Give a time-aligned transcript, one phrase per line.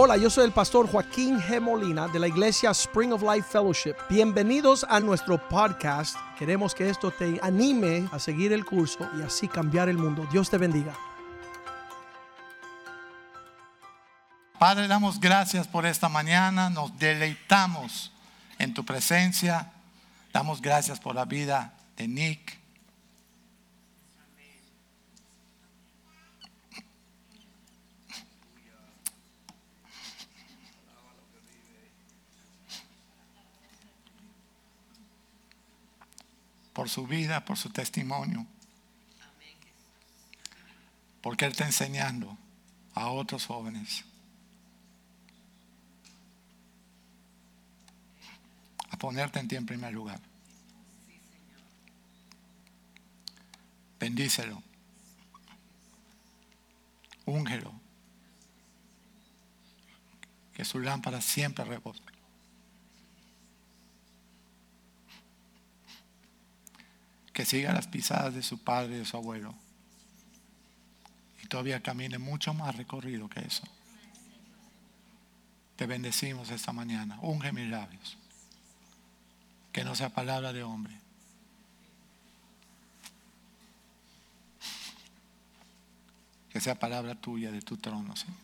[0.00, 1.60] Hola, yo soy el pastor Joaquín G.
[1.60, 3.96] Molina de la iglesia Spring of Life Fellowship.
[4.08, 6.16] Bienvenidos a nuestro podcast.
[6.38, 10.24] Queremos que esto te anime a seguir el curso y así cambiar el mundo.
[10.30, 10.94] Dios te bendiga.
[14.60, 18.12] Padre, damos gracias por esta mañana, nos deleitamos
[18.60, 19.72] en tu presencia,
[20.32, 22.56] damos gracias por la vida de Nick.
[36.78, 38.46] Por su vida, por su testimonio.
[41.20, 42.38] Porque Él está enseñando
[42.94, 44.04] a otros jóvenes
[48.90, 50.20] a ponerte en ti en primer lugar.
[53.98, 54.62] Bendícelo.
[57.24, 57.72] Úngelo.
[60.54, 62.07] Que su lámpara siempre repose.
[67.38, 69.54] Que siga las pisadas de su padre y de su abuelo.
[71.40, 73.62] Y todavía camine mucho más recorrido que eso.
[75.76, 77.16] Te bendecimos esta mañana.
[77.22, 78.18] Unge mis labios.
[79.70, 80.98] Que no sea palabra de hombre.
[86.50, 88.36] Que sea palabra tuya de tu trono, Señor.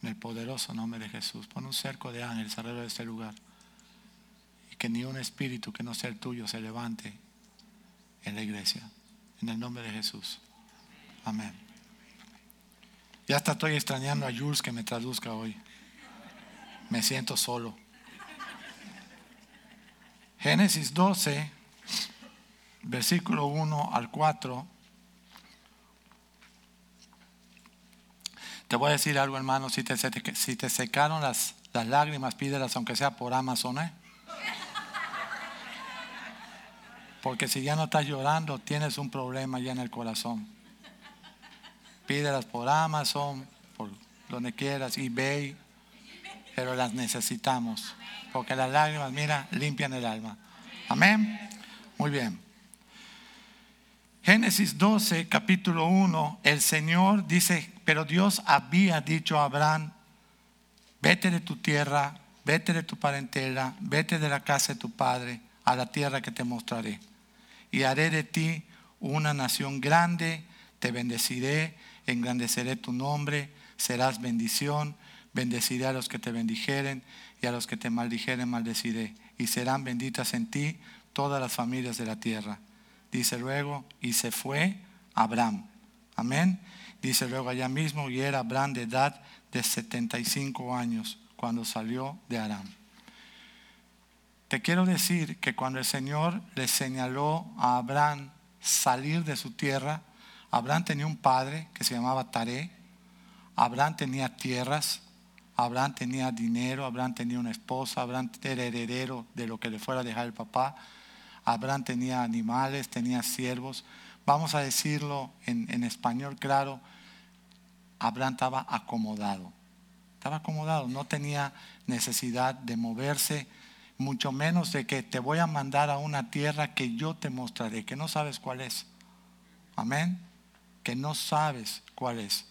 [0.00, 1.46] En el poderoso nombre de Jesús.
[1.48, 3.34] Pon un cerco de ángeles alrededor de este lugar.
[4.80, 7.12] Que ni un espíritu que no sea el tuyo se levante
[8.24, 8.80] en la iglesia.
[9.42, 10.38] En el nombre de Jesús.
[11.26, 11.52] Amén.
[13.28, 15.54] Ya hasta estoy extrañando a Jules que me traduzca hoy.
[16.88, 17.76] Me siento solo.
[20.38, 21.50] Génesis 12,
[22.84, 24.66] versículo 1 al 4.
[28.66, 29.68] Te voy a decir algo, hermano.
[29.68, 33.78] Si te, si secaron las, las lágrimas, pídelas, aunque sea por Amazon.
[33.78, 33.99] ¿eh?
[37.22, 40.46] Porque si ya no estás llorando, tienes un problema ya en el corazón.
[42.06, 43.90] Pídelas por Amazon, por
[44.28, 45.56] donde quieras, eBay,
[46.56, 47.94] pero las necesitamos.
[48.32, 50.36] Porque las lágrimas, mira, limpian el alma.
[50.88, 51.38] Amén.
[51.98, 52.40] Muy bien.
[54.22, 59.92] Génesis 12, capítulo 1, el Señor dice, pero Dios había dicho a Abraham,
[61.00, 65.40] vete de tu tierra, vete de tu parentela, vete de la casa de tu padre
[65.64, 67.00] a la tierra que te mostraré.
[67.70, 68.64] Y haré de ti
[69.00, 70.44] una nación grande,
[70.78, 71.76] te bendeciré,
[72.06, 74.96] engrandeceré tu nombre, serás bendición,
[75.32, 77.02] bendeciré a los que te bendijeren
[77.40, 79.14] y a los que te maldijeren maldeciré.
[79.38, 80.76] Y serán benditas en ti
[81.12, 82.58] todas las familias de la tierra.
[83.10, 84.76] Dice luego, y se fue
[85.14, 85.66] Abraham.
[86.16, 86.60] Amén.
[87.02, 92.38] Dice luego allá mismo, y era Abraham de edad de 75 años cuando salió de
[92.38, 92.79] Aram.
[94.50, 100.02] Te quiero decir que cuando el Señor le señaló a Abraham salir de su tierra,
[100.50, 102.72] Abraham tenía un padre que se llamaba Taré,
[103.54, 105.02] Abraham tenía tierras,
[105.54, 110.00] Abraham tenía dinero, Abraham tenía una esposa, Abraham era heredero de lo que le fuera
[110.00, 110.74] a dejar el papá,
[111.44, 113.84] Abraham tenía animales, tenía siervos.
[114.26, 116.80] Vamos a decirlo en, en español claro,
[118.00, 119.52] Abraham estaba acomodado,
[120.14, 121.52] estaba acomodado, no tenía
[121.86, 123.46] necesidad de moverse,
[124.00, 127.84] mucho menos de que te voy a mandar a una tierra que yo te mostraré,
[127.84, 128.86] que no sabes cuál es.
[129.76, 130.18] Amén.
[130.82, 132.46] Que no sabes cuál es.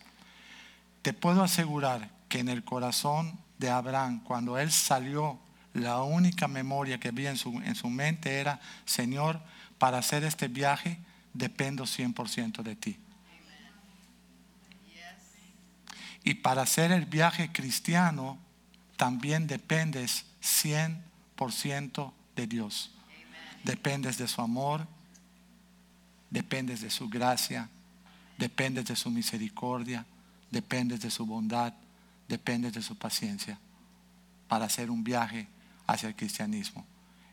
[1.01, 5.39] Te puedo asegurar que en el corazón de Abraham, cuando él salió,
[5.73, 9.41] la única memoria que había en su, en su mente era, Señor,
[9.79, 10.99] para hacer este viaje
[11.33, 12.99] dependo 100% de ti.
[16.23, 18.37] Y para hacer el viaje cristiano
[18.97, 21.08] también dependes 100%
[22.35, 22.91] de Dios.
[23.63, 24.85] Dependes de su amor,
[26.29, 27.69] dependes de su gracia,
[28.37, 30.05] dependes de su misericordia,
[30.51, 31.73] dependes de su bondad,
[32.27, 33.57] dependes de su paciencia
[34.49, 35.47] para hacer un viaje
[35.87, 36.85] hacia el cristianismo.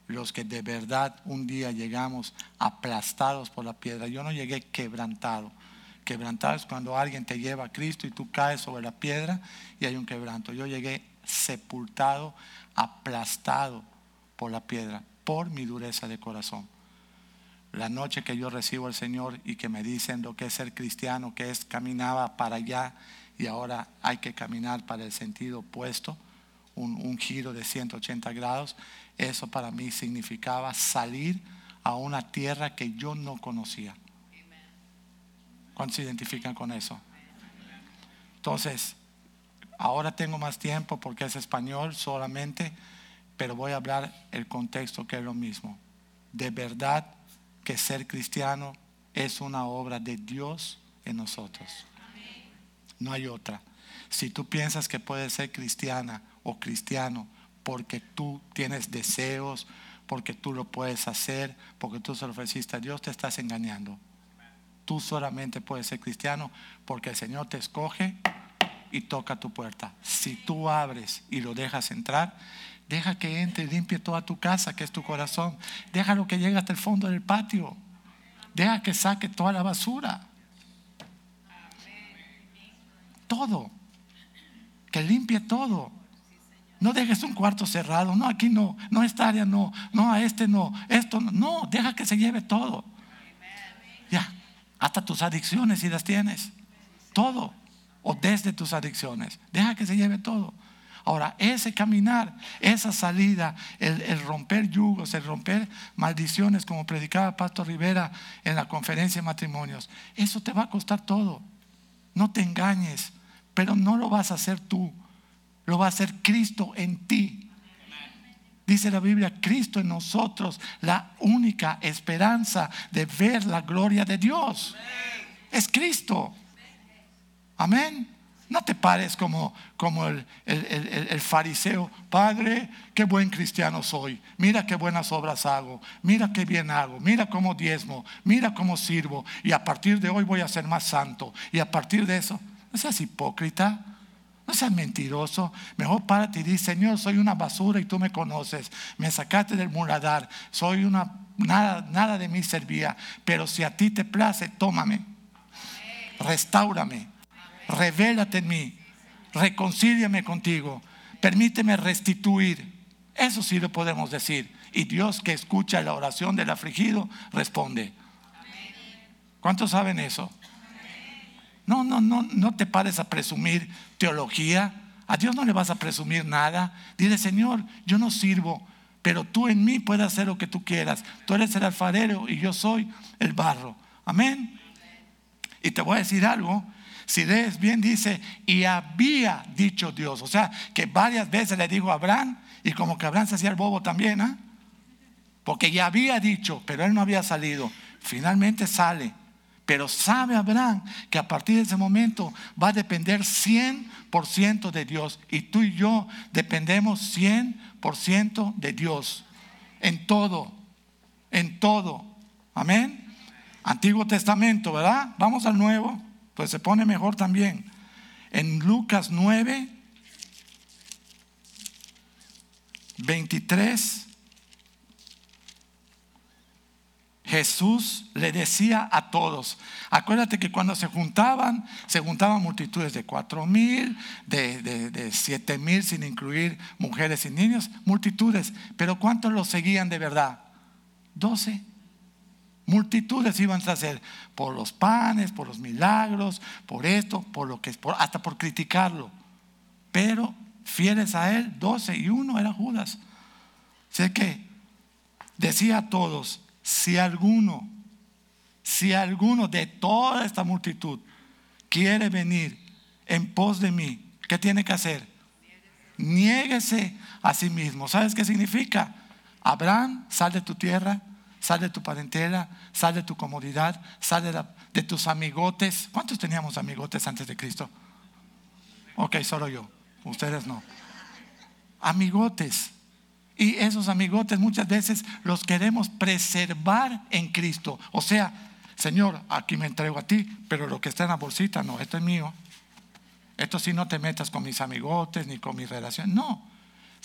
[0.07, 4.07] Los que de verdad un día llegamos aplastados por la piedra.
[4.07, 5.51] Yo no llegué quebrantado.
[6.05, 9.41] Quebrantado es cuando alguien te lleva a Cristo y tú caes sobre la piedra
[9.81, 10.53] y hay un quebranto.
[10.53, 12.35] Yo llegué sepultado,
[12.77, 13.83] aplastado
[14.37, 16.69] por la piedra, por mi dureza de corazón.
[17.73, 20.73] La noche que yo recibo al Señor y que me dicen lo que es ser
[20.73, 22.95] cristiano, que es caminaba para allá
[23.39, 26.17] y ahora hay que caminar para el sentido opuesto,
[26.75, 28.77] un, un giro de 180 grados,
[29.19, 31.41] eso para mí significaba salir
[31.83, 33.95] a una tierra que yo no conocía.
[35.75, 36.99] ¿Cuántos se identifican con eso?
[38.37, 38.97] Entonces,
[39.79, 42.73] Ahora tengo más tiempo porque es español solamente,
[43.37, 45.79] pero voy a hablar el contexto que es lo mismo.
[46.33, 47.07] De verdad
[47.65, 48.75] que ser cristiano
[49.15, 51.87] es una obra de Dios en nosotros.
[52.99, 53.61] No hay otra.
[54.09, 57.27] Si tú piensas que puedes ser cristiana o cristiano
[57.63, 59.67] porque tú tienes deseos,
[60.07, 63.99] porque tú lo puedes hacer, porque tú se lo ofreciste a Dios, te estás engañando.
[64.85, 66.51] Tú solamente puedes ser cristiano
[66.85, 68.17] porque el Señor te escoge
[68.93, 69.93] y toca tu puerta.
[70.03, 72.39] Si tú abres y lo dejas entrar,
[72.89, 75.57] deja que entre y limpie toda tu casa, que es tu corazón.
[75.93, 77.77] Déjalo que llegue hasta el fondo del patio.
[78.55, 80.21] Deja que saque toda la basura.
[83.27, 83.71] Todo.
[84.91, 85.91] Que limpie todo.
[86.79, 88.15] No dejes un cuarto cerrado.
[88.15, 88.77] No, aquí no.
[88.91, 89.73] No, esta área no.
[89.93, 90.73] No, a este no.
[90.89, 91.33] Esto no.
[91.33, 92.85] No, deja que se lleve todo.
[94.11, 94.33] Ya.
[94.79, 96.53] Hasta tus adicciones si las tienes.
[97.13, 97.53] Todo.
[98.03, 99.41] O desde tus adicciones.
[99.53, 100.55] Deja que se lleve todo.
[101.07, 108.11] Ahora, ese caminar, esa salida, el, romper yugos, el romper maldiciones, como predicaba Pastor Rivera
[108.43, 111.41] en la conferencia de matrimonios, eso te va a costar todo.
[112.13, 113.13] No te engañes,
[113.55, 114.93] pero no lo vas a hacer tú,
[115.65, 117.53] lo va a hacer Cristo en ti.
[118.67, 124.75] Dice la Biblia, Cristo en nosotros, la única esperanza de ver la gloria de Dios.
[125.53, 126.35] Es Cristo.
[127.57, 128.16] Amén.
[128.49, 131.91] No te pares como, como el, el, el, fariseo.
[132.09, 134.21] Padre, qué buen cristiano soy.
[134.37, 135.81] Mira qué buenas obras hago.
[136.03, 137.01] Mira qué bien hago.
[137.01, 138.05] Mira cómo diezmo.
[138.23, 139.25] Mira cómo sirvo.
[139.43, 141.35] Y a partir de hoy voy a ser más santo.
[141.51, 142.39] Y a partir de eso,
[142.71, 143.81] no seas hipócrita.
[144.47, 145.53] No seas mentiroso.
[145.77, 148.71] Mejor párate y di, Señor, soy una basura y tú me conoces.
[148.97, 150.29] Me sacaste del muladar.
[150.53, 152.97] Soy una, nada, nada de mí servía.
[153.25, 155.05] Pero si a ti te place, tómame.
[156.21, 157.16] Restáurame
[157.69, 158.79] revélate en mí,
[159.33, 160.83] reconcíliame contigo,
[161.21, 162.75] permíteme restituir.
[163.15, 164.55] Eso sí lo podemos decir.
[164.73, 167.93] Y Dios que escucha la oración del afligido, responde.
[169.41, 170.31] ¿Cuántos saben eso?
[171.67, 174.75] No, no, no, no te pares a presumir teología.
[175.07, 176.75] A Dios no le vas a presumir nada.
[176.99, 178.67] Dile, Señor, yo no sirvo,
[179.03, 181.05] pero tú en mí puedes hacer lo que tú quieras.
[181.27, 183.77] Tú eres el alfarero y yo soy el barro.
[184.05, 184.61] Amén.
[185.63, 186.65] Y te voy a decir algo.
[187.07, 190.23] Si lees bien dice, y había dicho Dios.
[190.23, 193.51] O sea, que varias veces le dijo a Abraham y como que Abraham se hacía
[193.51, 194.37] el bobo también, ¿ah?
[195.45, 197.71] Porque ya había dicho, pero él no había salido.
[198.01, 199.15] Finalmente sale.
[199.65, 205.21] Pero sabe Abraham que a partir de ese momento va a depender 100% de Dios.
[205.31, 209.25] Y tú y yo dependemos 100% de Dios.
[209.81, 210.53] En todo.
[211.31, 212.05] En todo.
[212.53, 213.15] Amén.
[213.63, 215.15] Antiguo Testamento, ¿verdad?
[215.19, 216.06] Vamos al Nuevo
[216.37, 217.65] pues se pone mejor también.
[218.31, 219.69] En Lucas 9,
[222.99, 224.07] 23,
[227.25, 229.59] Jesús le decía a todos,
[229.91, 233.97] acuérdate que cuando se juntaban, se juntaban multitudes de cuatro mil,
[234.27, 239.89] de, de, de siete mil sin incluir mujeres y niños, multitudes, pero ¿cuántos los seguían
[239.89, 240.41] de verdad?
[241.15, 241.63] Doce.
[242.67, 244.03] Multitudes iban a hacer
[244.35, 249.11] por los panes, por los milagros, por esto, por lo que es, hasta por criticarlo.
[249.93, 252.99] Pero fieles a él, doce y uno era Judas.
[253.89, 254.45] Sé que
[255.39, 257.69] decía a todos, si alguno,
[258.65, 260.99] si alguno de toda esta multitud
[261.69, 262.59] quiere venir
[263.07, 265.07] en pos de mí, ¿qué tiene que hacer?
[265.99, 267.87] Niéguese a sí mismo.
[267.87, 268.93] ¿Sabes qué significa?
[269.41, 271.01] Abraham, sal de tu tierra
[271.47, 274.25] Sal de tu parentela, sal de tu comodidad, sal
[274.73, 275.89] de, tus amigotes.
[275.93, 277.71] ¿Cuántos teníamos amigotes antes de Cristo?
[278.97, 279.71] Ok, solo yo.
[280.03, 280.61] Ustedes no.
[281.81, 282.73] Amigotes.
[283.37, 287.79] Y esos amigotes muchas veces los queremos preservar en Cristo.
[287.93, 288.33] O sea,
[288.75, 291.97] Señor, aquí me entrego a ti, pero lo que está en la bolsita, no, esto
[291.97, 292.35] es mío.
[293.37, 296.13] Esto sí no te metas con mis amigotes ni con mi relación.
[296.13, 296.56] No.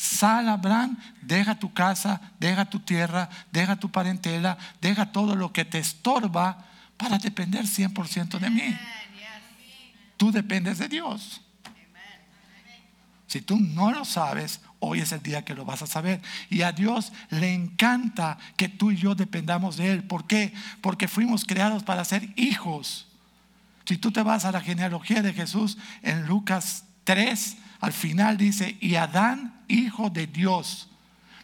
[0.02, 5.64] Sal, Abraham, deja tu casa, deja tu tierra, deja tu parentela, deja todo lo que
[5.64, 6.66] te estorba
[6.98, 8.76] para depender 100% de mí.
[10.18, 11.42] Tú dependes de Dios.
[13.28, 16.20] Si tú no lo sabes, hoy es el día que lo vas a saber.
[16.50, 20.04] Y a Dios le encanta que tú y yo dependamos de Él.
[20.04, 20.52] ¿Por qué?
[20.82, 23.08] Porque fuimos creados para ser hijos.
[23.86, 28.78] Si tú te vas a la genealogía de Jesús en Lucas 3, al final dice,
[28.80, 30.90] y Adán, hijo de Dios.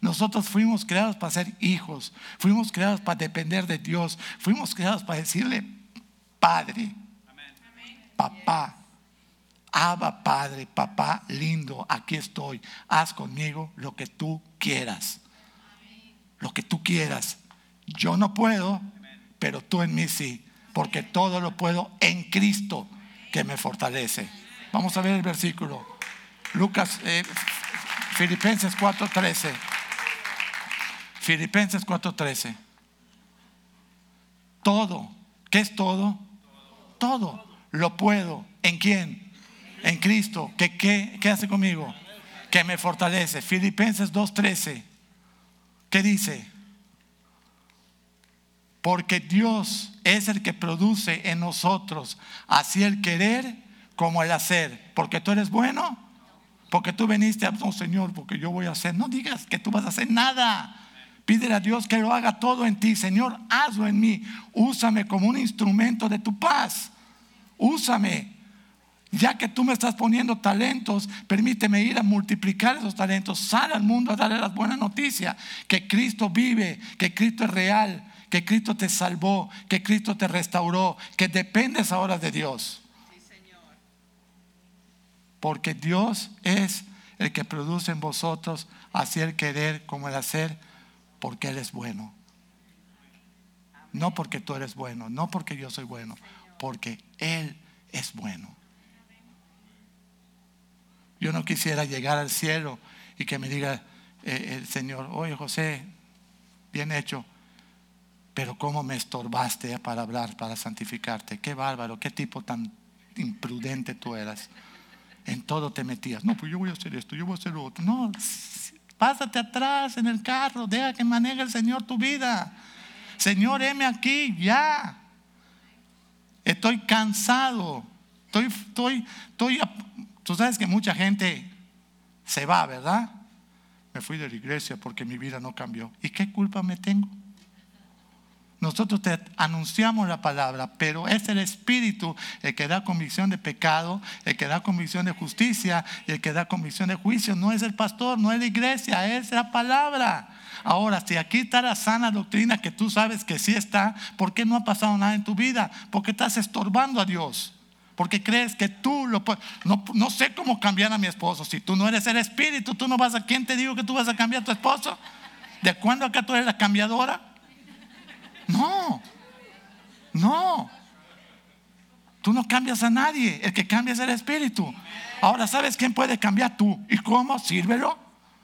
[0.01, 5.19] Nosotros fuimos creados para ser hijos, fuimos creados para depender de Dios, fuimos creados para
[5.19, 5.63] decirle
[6.39, 6.93] Padre,
[8.15, 8.77] papá,
[9.71, 12.61] Abba Padre, papá lindo, aquí estoy.
[12.87, 15.21] Haz conmigo lo que tú quieras.
[16.39, 17.37] Lo que tú quieras.
[17.85, 18.81] Yo no puedo,
[19.39, 20.45] pero tú en mí sí.
[20.73, 22.87] Porque todo lo puedo en Cristo
[23.31, 24.29] que me fortalece.
[24.71, 25.85] Vamos a ver el versículo.
[26.53, 27.23] Lucas, eh,
[28.17, 29.53] Filipenses 4:13.
[31.21, 32.55] Filipenses 4:13.
[34.63, 35.11] Todo.
[35.51, 36.17] ¿Qué es todo?
[36.97, 37.45] Todo.
[37.69, 38.43] Lo puedo.
[38.63, 39.31] ¿En quién?
[39.83, 40.51] En Cristo.
[40.57, 41.93] ¿Qué, qué, qué hace conmigo?
[42.49, 43.43] Que me fortalece.
[43.43, 44.83] Filipenses 2:13.
[45.91, 46.49] ¿Qué dice?
[48.81, 53.55] Porque Dios es el que produce en nosotros así el querer
[53.95, 54.91] como el hacer.
[54.95, 56.06] Porque tú eres bueno.
[56.69, 58.95] Porque tú viniste a, no Señor, porque yo voy a hacer.
[58.95, 60.75] No digas que tú vas a hacer nada.
[61.25, 62.95] Pídele a Dios que lo haga todo en ti.
[62.95, 64.23] Señor, hazlo en mí.
[64.53, 66.91] Úsame como un instrumento de tu paz.
[67.57, 68.35] Úsame.
[69.11, 73.39] Ya que tú me estás poniendo talentos, permíteme ir a multiplicar esos talentos.
[73.39, 75.35] Sal al mundo a darle las buenas noticias.
[75.67, 80.97] Que Cristo vive, que Cristo es real, que Cristo te salvó, que Cristo te restauró,
[81.15, 82.81] que dependes ahora de Dios.
[85.39, 86.85] Porque Dios es
[87.19, 88.67] el que produce en vosotros
[89.15, 90.57] el querer como el hacer,
[91.19, 92.13] porque Él es bueno.
[93.93, 96.15] No porque tú eres bueno, no porque yo soy bueno,
[96.59, 97.57] porque Él
[97.91, 98.55] es bueno.
[101.19, 102.79] Yo no quisiera llegar al cielo
[103.17, 103.83] y que me diga
[104.23, 105.83] eh, el Señor, oye José,
[106.71, 107.25] bien hecho,
[108.33, 111.39] pero cómo me estorbaste para hablar, para santificarte.
[111.39, 112.71] Qué bárbaro, qué tipo tan
[113.15, 114.49] imprudente tú eras.
[115.27, 116.23] En todo te metías.
[116.23, 117.83] No, pues yo voy a hacer esto, yo voy a hacer lo otro.
[117.83, 118.11] No,
[118.97, 122.51] pásate atrás en el carro, deja que maneje el Señor tu vida.
[123.17, 124.97] Señor, heme aquí, ya.
[126.45, 127.83] Estoy cansado.
[128.27, 129.59] Estoy, estoy, estoy.
[130.23, 131.49] Tú sabes que mucha gente
[132.25, 133.09] se va, ¿verdad?
[133.93, 135.91] Me fui de la iglesia porque mi vida no cambió.
[136.01, 137.09] ¿Y qué culpa me tengo?
[138.59, 144.01] Nosotros te anunciamos la palabra, pero es el Espíritu el que da convicción de pecado,
[144.25, 147.35] el que da convicción de justicia y el que da convicción de juicio.
[147.35, 150.29] No es el pastor, no es la iglesia, es la palabra.
[150.63, 154.43] Ahora, si aquí está la sana doctrina que tú sabes que sí está, ¿por qué
[154.43, 155.69] no ha pasado nada en tu vida?
[155.91, 157.53] Porque estás estorbando a Dios.
[157.95, 159.43] Porque crees que tú lo puedes.
[159.65, 161.45] No, no sé cómo cambiar a mi esposo.
[161.45, 163.25] Si tú no eres el Espíritu, tú no vas a.
[163.25, 164.97] ¿Quién te dijo que tú vas a cambiar a tu esposo?
[165.61, 167.21] ¿De cuándo acá tú eres la cambiadora?
[168.47, 169.01] No,
[170.13, 170.69] no.
[172.21, 174.73] Tú no cambias a nadie, el que cambia es el Espíritu.
[175.21, 176.85] Ahora, ¿sabes quién puede cambiar tú?
[176.89, 177.39] ¿Y cómo?
[177.39, 177.97] Sírvelo,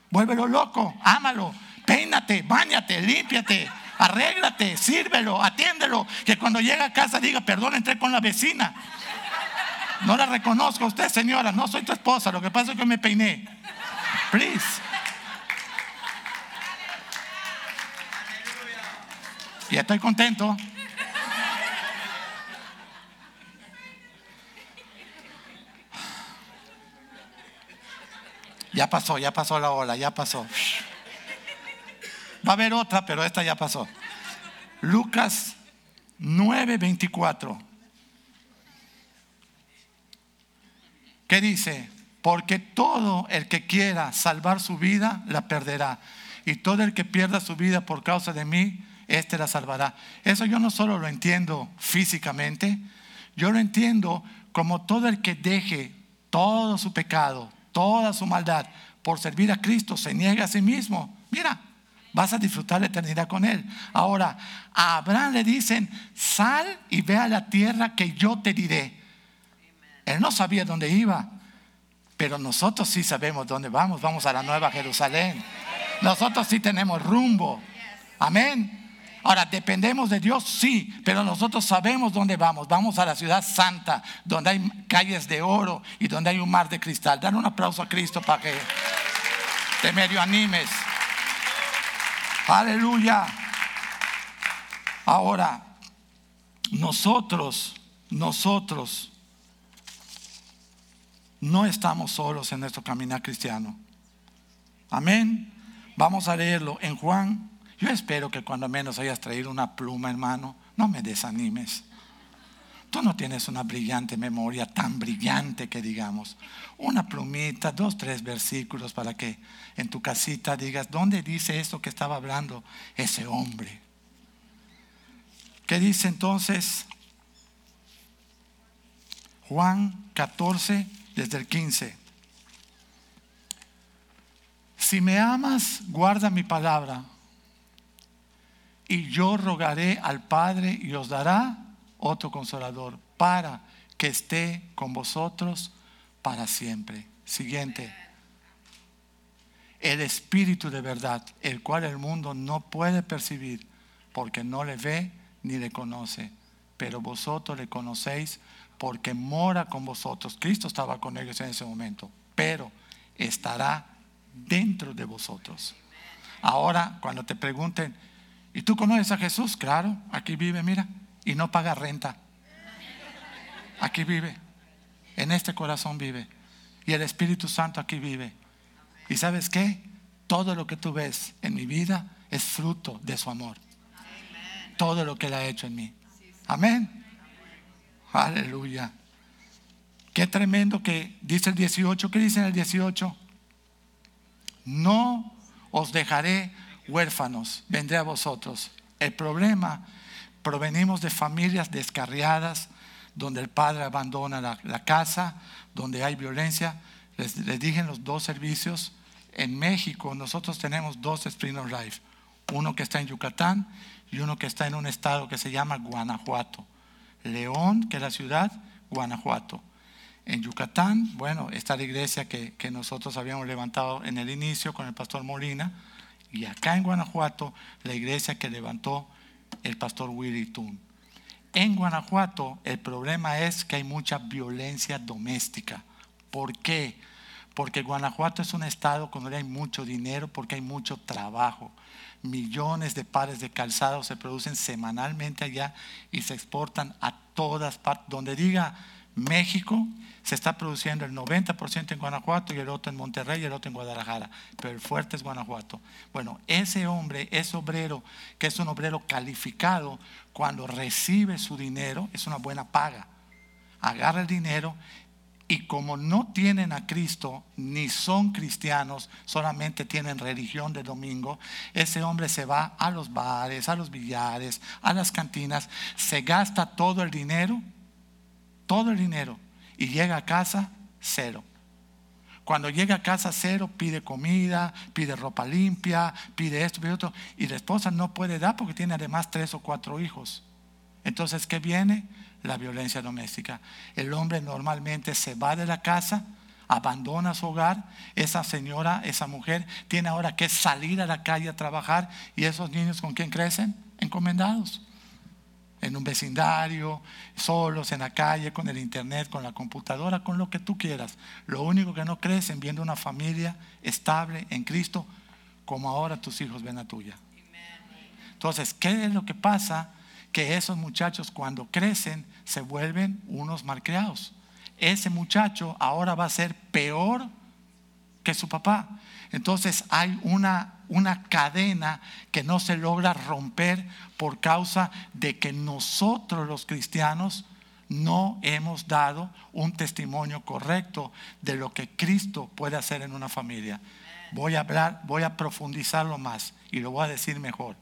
[0.10, 1.54] vuélvelo loco, ámalo,
[1.86, 6.08] peínate, bañate, límpiate, arréglate, sírvelo, atiéndelo.
[6.26, 8.74] Que cuando llega a casa diga, perdón, entré con la vecina.
[10.06, 12.86] No la reconozco a usted, señora, no soy tu esposa, lo que pasa es que
[12.86, 13.46] me peiné.
[14.32, 14.82] Please.
[19.74, 20.56] Y estoy contento.
[28.72, 30.46] Ya pasó, ya pasó la ola, ya pasó.
[32.48, 33.88] Va a haber otra, pero esta ya pasó.
[34.82, 35.56] Lucas
[36.20, 37.58] 9:24.
[41.28, 41.90] ¿Qué dice?
[42.22, 45.98] Porque todo el que quiera salvar su vida, la perderá.
[46.46, 48.86] Y todo el que pierda su vida por causa de mí,
[49.18, 49.96] este la salvará.
[50.24, 52.80] Eso yo no solo lo entiendo físicamente,
[53.36, 55.96] yo lo entiendo como todo el que deje
[56.30, 58.66] todo su pecado, toda su maldad
[59.04, 61.16] por servir a Cristo, se niega a sí mismo.
[61.30, 61.60] Mira,
[62.14, 63.66] vas a disfrutar la eternidad con Él.
[63.92, 64.38] Ahora,
[64.74, 69.00] a Abraham le dicen, sal y ve a la tierra que yo te diré.
[70.06, 71.30] Él no sabía dónde iba,
[72.18, 74.02] pero nosotros sí sabemos dónde vamos.
[74.02, 75.44] Vamos a la Nueva Jerusalén.
[76.02, 77.62] Nosotros sí tenemos rumbo.
[78.20, 78.83] Amén.
[79.24, 80.44] Ahora, ¿dependemos de Dios?
[80.44, 82.68] Sí, pero nosotros sabemos dónde vamos.
[82.68, 86.68] Vamos a la ciudad santa, donde hay calles de oro y donde hay un mar
[86.68, 87.22] de cristal.
[87.22, 88.54] Dan un aplauso a Cristo para que
[89.82, 90.70] te medio animes.
[92.48, 93.26] Aleluya.
[95.06, 95.62] Ahora,
[96.72, 97.76] nosotros,
[98.10, 99.14] nosotros
[101.40, 103.80] no estamos solos en nuestro caminar cristiano.
[104.90, 105.54] Amén.
[105.96, 107.53] Vamos a leerlo en Juan
[107.84, 111.84] yo espero que cuando menos hayas traído una pluma, hermano, no me desanimes.
[112.90, 116.38] Tú no tienes una brillante memoria, tan brillante que digamos.
[116.78, 119.38] Una plumita, dos, tres versículos para que
[119.76, 122.64] en tu casita digas, ¿dónde dice esto que estaba hablando
[122.96, 123.82] ese hombre?
[125.66, 126.86] ¿Qué dice entonces?
[129.50, 130.88] Juan 14,
[131.18, 131.98] desde el 15.
[134.78, 137.04] Si me amas, guarda mi palabra.
[138.88, 141.58] Y yo rogaré al Padre y os dará
[141.98, 143.62] otro consolador para
[143.98, 145.72] que esté con vosotros
[146.22, 147.08] para siempre.
[147.26, 147.94] Siguiente.
[149.80, 153.68] El Espíritu de verdad, el cual el mundo no puede percibir
[154.14, 155.12] porque no le ve
[155.44, 156.32] ni le conoce.
[156.78, 158.40] Pero vosotros le conocéis
[158.78, 160.38] porque mora con vosotros.
[160.40, 162.72] Cristo estaba con ellos en ese momento, pero
[163.18, 163.86] estará
[164.34, 165.76] dentro de vosotros.
[166.42, 167.96] Ahora, cuando te pregunten,
[168.54, 169.58] ¿y tú conoces a Jesús?
[169.58, 170.88] Claro, aquí vive, mira,
[171.26, 172.18] y no paga renta.
[173.80, 174.38] Aquí vive,
[175.16, 176.28] en este corazón vive.
[176.86, 178.34] Y el Espíritu Santo aquí vive.
[179.10, 179.82] ¿Y sabes qué?
[180.28, 183.58] Todo lo que tú ves en mi vida es fruto de su amor.
[184.78, 185.94] Todo lo que Él ha hecho en mí.
[186.48, 187.06] Amén.
[188.12, 188.92] Aleluya.
[190.14, 192.12] Qué tremendo que dice el 18.
[192.12, 193.16] ¿Qué dice en el 18?
[194.66, 195.34] No
[195.72, 196.54] os dejaré
[196.88, 198.72] huérfanos, vendré a vosotros.
[199.00, 199.86] El problema,
[200.42, 202.70] provenimos de familias descarriadas,
[203.16, 205.36] donde el padre abandona la, casa,
[205.74, 206.82] donde hay violencia.
[207.18, 208.92] Les, les, dije en los dos servicios,
[209.34, 212.02] en México nosotros tenemos dos Spring of Life,
[212.52, 213.68] uno que está en Yucatán
[214.12, 216.66] y uno que está en un estado que se llama Guanajuato.
[217.24, 218.52] León, que es la ciudad,
[218.90, 219.62] Guanajuato.
[220.26, 224.88] En Yucatán, bueno, está la iglesia que, que nosotros habíamos levantado en el inicio con
[224.88, 225.74] el pastor Molina,
[226.34, 229.08] y acá en Guanajuato, la iglesia que levantó
[229.62, 230.80] el pastor Willy Tun.
[231.54, 235.84] En Guanajuato el problema es que hay mucha violencia doméstica.
[236.32, 237.00] ¿Por qué?
[237.54, 241.72] Porque Guanajuato es un estado donde hay mucho dinero, porque hay mucho trabajo.
[242.24, 245.76] Millones de pares de calzado se producen semanalmente allá
[246.12, 248.06] y se exportan a todas partes.
[248.10, 248.76] Donde diga
[249.16, 249.88] México,
[250.24, 253.70] se está produciendo el 90% en Guanajuato y el otro en Monterrey y el otro
[253.70, 255.82] en Guadalajara, pero el fuerte es Guanajuato.
[256.14, 258.04] Bueno, ese hombre, ese obrero,
[258.38, 260.00] que es un obrero calificado,
[260.32, 263.08] cuando recibe su dinero, es una buena paga.
[263.82, 264.76] Agarra el dinero
[265.50, 271.38] y como no tienen a Cristo, ni son cristianos, solamente tienen religión de domingo,
[271.74, 276.66] ese hombre se va a los bares, a los billares, a las cantinas, se gasta
[276.66, 277.62] todo el dinero,
[278.74, 279.38] todo el dinero
[279.78, 281.44] y llega a casa cero.
[282.44, 287.14] Cuando llega a casa cero, pide comida, pide ropa limpia, pide esto, pide otro.
[287.38, 290.42] Y la esposa no puede dar porque tiene además tres o cuatro hijos.
[291.04, 292.06] Entonces, ¿qué viene?
[292.42, 293.62] La violencia doméstica.
[293.96, 296.26] El hombre normalmente se va de la casa,
[296.68, 297.84] abandona su hogar.
[298.16, 302.10] Esa señora, esa mujer, tiene ahora que salir a la calle a trabajar.
[302.36, 303.76] ¿Y esos niños con quién crecen?
[304.00, 304.82] Encomendados
[305.84, 307.02] en un vecindario,
[307.36, 311.18] solos en la calle, con el internet, con la computadora, con lo que tú quieras.
[311.46, 315.06] Lo único que no crecen viendo una familia estable en Cristo,
[315.66, 317.16] como ahora tus hijos ven a tuya.
[318.34, 319.90] Entonces, ¿qué es lo que pasa?
[320.32, 324.34] Que esos muchachos cuando crecen se vuelven unos malcriados.
[324.78, 327.28] Ese muchacho ahora va a ser peor
[328.24, 328.90] que su papá.
[329.32, 336.48] Entonces hay una, una cadena que no se logra romper por causa de que nosotros
[336.48, 337.46] los cristianos
[337.90, 343.80] no hemos dado un testimonio correcto de lo que Cristo puede hacer en una familia.
[344.32, 347.76] Voy a hablar, voy a profundizarlo más y lo voy a decir mejor.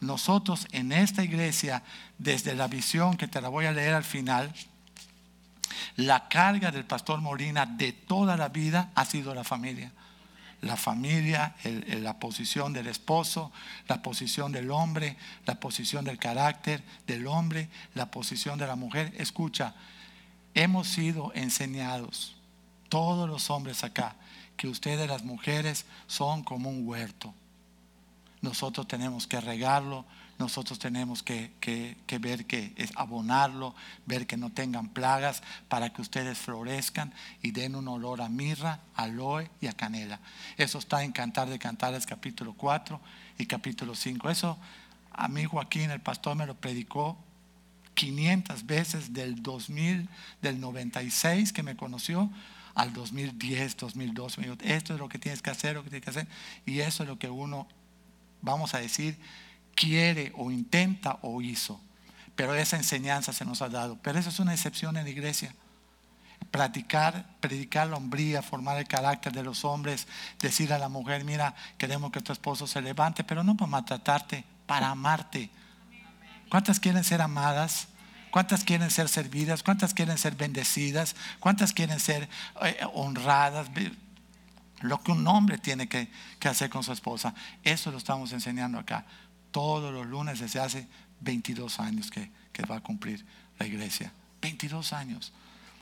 [0.00, 1.82] Nosotros en esta iglesia,
[2.18, 4.52] desde la visión que te la voy a leer al final,
[5.96, 9.92] la carga del pastor Molina de toda la vida ha sido la familia
[10.62, 13.52] la familia, la posición del esposo,
[13.88, 19.12] la posición del hombre, la posición del carácter del hombre, la posición de la mujer.
[19.18, 19.74] Escucha,
[20.54, 22.36] hemos sido enseñados,
[22.88, 24.14] todos los hombres acá,
[24.56, 27.34] que ustedes las mujeres son como un huerto.
[28.40, 30.04] Nosotros tenemos que regarlo,
[30.38, 31.52] nosotros tenemos que,
[32.20, 33.74] ver que es abonarlo,
[34.06, 38.80] ver que no tengan plagas para que ustedes florezcan y den un olor a mirra,
[38.94, 40.20] aloe y a canela.
[40.56, 43.00] Eso está en Cantar de Cantares capítulo 4
[43.38, 44.30] y capítulo 5.
[44.30, 44.58] Eso
[45.12, 47.16] a mí Joaquín, el pastor, me lo predicó
[47.94, 50.08] 500 veces del 2000,
[50.40, 52.30] del 96 que me conoció
[52.74, 54.40] al 2010, 2012.
[54.40, 56.26] Me dijo, esto es lo que tienes que hacer, lo que tienes que hacer.
[56.64, 57.68] Y eso es lo que uno,
[58.40, 59.18] vamos a decir,
[59.82, 61.80] quiere o intenta o hizo.
[62.36, 63.98] Pero esa enseñanza se nos ha dado.
[64.00, 65.52] Pero eso es una excepción en la iglesia.
[66.52, 70.06] Practicar, predicar la hombría, formar el carácter de los hombres,
[70.38, 74.44] decir a la mujer, mira, queremos que tu esposo se levante, pero no para maltratarte,
[74.66, 75.50] para amarte.
[76.48, 77.88] ¿Cuántas quieren ser amadas?
[78.30, 79.62] ¿Cuántas quieren ser servidas?
[79.62, 81.16] ¿Cuántas quieren ser bendecidas?
[81.40, 82.28] ¿Cuántas quieren ser
[82.62, 83.68] eh, honradas?
[84.80, 87.34] Lo que un hombre tiene que, que hacer con su esposa.
[87.62, 89.06] Eso lo estamos enseñando acá.
[89.52, 90.88] Todos los lunes desde hace
[91.20, 93.24] 22 años que, que va a cumplir
[93.58, 94.12] la iglesia.
[94.40, 95.32] 22 años.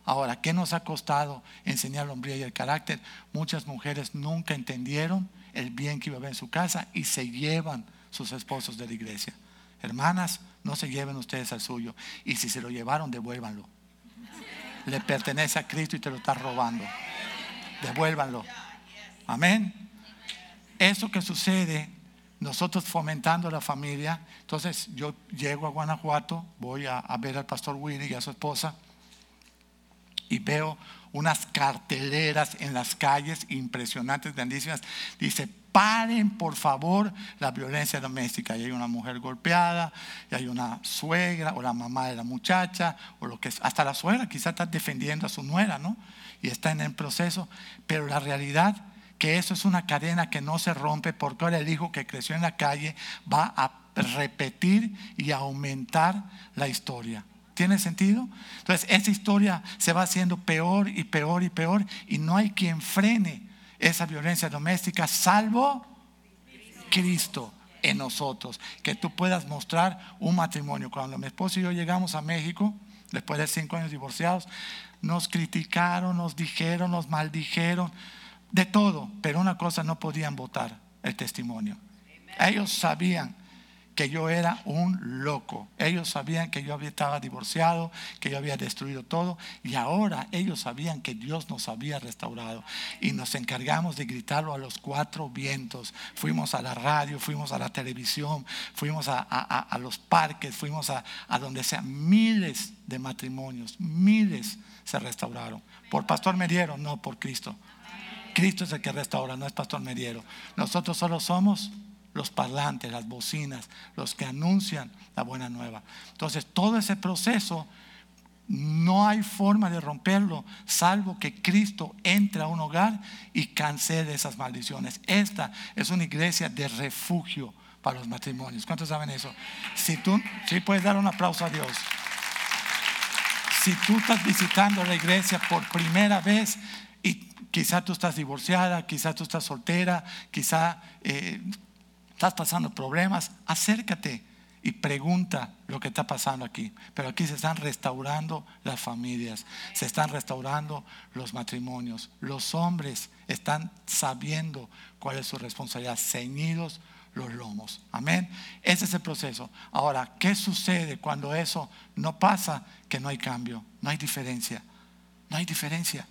[0.04, 3.00] Ahora, ¿qué nos ha costado enseñar la hombría y el carácter?
[3.33, 7.28] Muchas mujeres nunca entendieron el bien que iba a haber en su casa y se
[7.30, 9.33] llevan sus esposos de la iglesia.
[9.83, 11.94] Hermanas, no se lleven ustedes al suyo.
[12.24, 13.66] Y si se lo llevaron, devuélvanlo.
[14.87, 16.85] Le pertenece a Cristo y te lo está robando.
[17.83, 18.44] Devuélvanlo.
[19.26, 19.72] Amén.
[20.78, 21.90] Eso que sucede,
[22.40, 24.20] nosotros fomentando la familia.
[24.40, 28.74] Entonces yo llego a Guanajuato, voy a, ver al pastor Willy y a su esposa
[30.29, 30.79] y veo
[31.12, 34.81] unas carteleras en las calles impresionantes, grandísimas.
[35.18, 38.57] Dice, paren por favor la violencia doméstica.
[38.57, 39.92] Y hay una mujer golpeada,
[40.31, 43.59] y hay una suegra, o la mamá de la muchacha, o lo que es.
[43.62, 45.96] Hasta la suegra quizá está defendiendo a su nuera, ¿no?
[46.42, 47.48] Y está en el proceso.
[47.88, 48.76] Pero la realidad
[49.20, 52.35] que eso es una cadena que no se rompe porque ahora el hijo que creció
[52.35, 52.96] en la calle
[53.30, 56.24] va a repetir y aumentar
[56.56, 57.22] la historia.
[57.52, 58.26] ¿Tiene sentido?
[58.61, 62.80] Entonces, esa historia se va haciendo peor y peor y peor y no hay quien
[62.80, 63.42] frene
[63.78, 65.85] esa violencia doméstica salvo
[66.90, 67.52] Cristo
[67.83, 68.59] en nosotros.
[68.83, 70.90] Que tú puedas mostrar un matrimonio.
[70.90, 72.72] Cuando mi esposo y yo llegamos a México,
[73.12, 74.48] después de cinco años divorciados,
[75.02, 77.92] nos criticaron, nos dijeron, nos maldijeron,
[78.52, 81.76] de todo, pero una cosa no podían votar, el testimonio.
[82.38, 83.34] Ellos sabían
[84.00, 85.68] que yo era un loco.
[85.76, 91.02] Ellos sabían que yo estaba divorciado, que yo había destruido todo y ahora ellos sabían
[91.02, 92.64] que Dios nos había restaurado
[93.02, 95.92] y nos encargamos de gritarlo a los cuatro vientos.
[96.14, 101.04] Fuimos a la radio, fuimos a la televisión, fuimos a, los parques, fuimos a,
[101.38, 101.82] donde sea.
[101.82, 105.62] Miles de matrimonios, miles se restauraron.
[105.90, 106.78] ¿Por Pastor Mediero?
[106.78, 107.54] No, por Cristo.
[108.32, 110.24] Cristo es el que restaura, no es Pastor Mediero.
[110.56, 111.70] Nosotros solo somos
[112.14, 115.82] los parlantes, las bocinas, los que anuncian la buena nueva.
[116.12, 117.66] Entonces, todo ese proceso
[118.48, 123.00] no hay forma de romperlo, salvo que Cristo entre a un hogar
[123.32, 125.00] y cancele esas maldiciones.
[125.06, 128.66] Esta es una iglesia de refugio para los matrimonios.
[128.66, 129.32] ¿Cuántos saben eso?
[129.76, 131.68] Si tú, si puedes dar un aplauso a Dios.
[133.62, 136.58] Si tú estás visitando la iglesia por primera vez
[137.02, 137.14] y
[137.50, 141.40] quizá tú estás divorciada, quizá tú estás soltera, quizá eh,
[142.12, 144.22] estás pasando problemas, acércate
[144.62, 146.72] y pregunta lo que está pasando aquí.
[146.94, 150.84] Pero aquí se están restaurando las familias, se están restaurando
[151.14, 152.10] los matrimonios.
[152.20, 156.80] Los hombres están sabiendo cuál es su responsabilidad, ceñidos
[157.14, 157.80] los lomos.
[157.90, 158.28] Amén.
[158.62, 159.50] Ese es el proceso.
[159.72, 162.64] Ahora, ¿qué sucede cuando eso no pasa?
[162.88, 164.62] Que no hay cambio, no hay diferencia.
[165.30, 166.06] No hay diferencia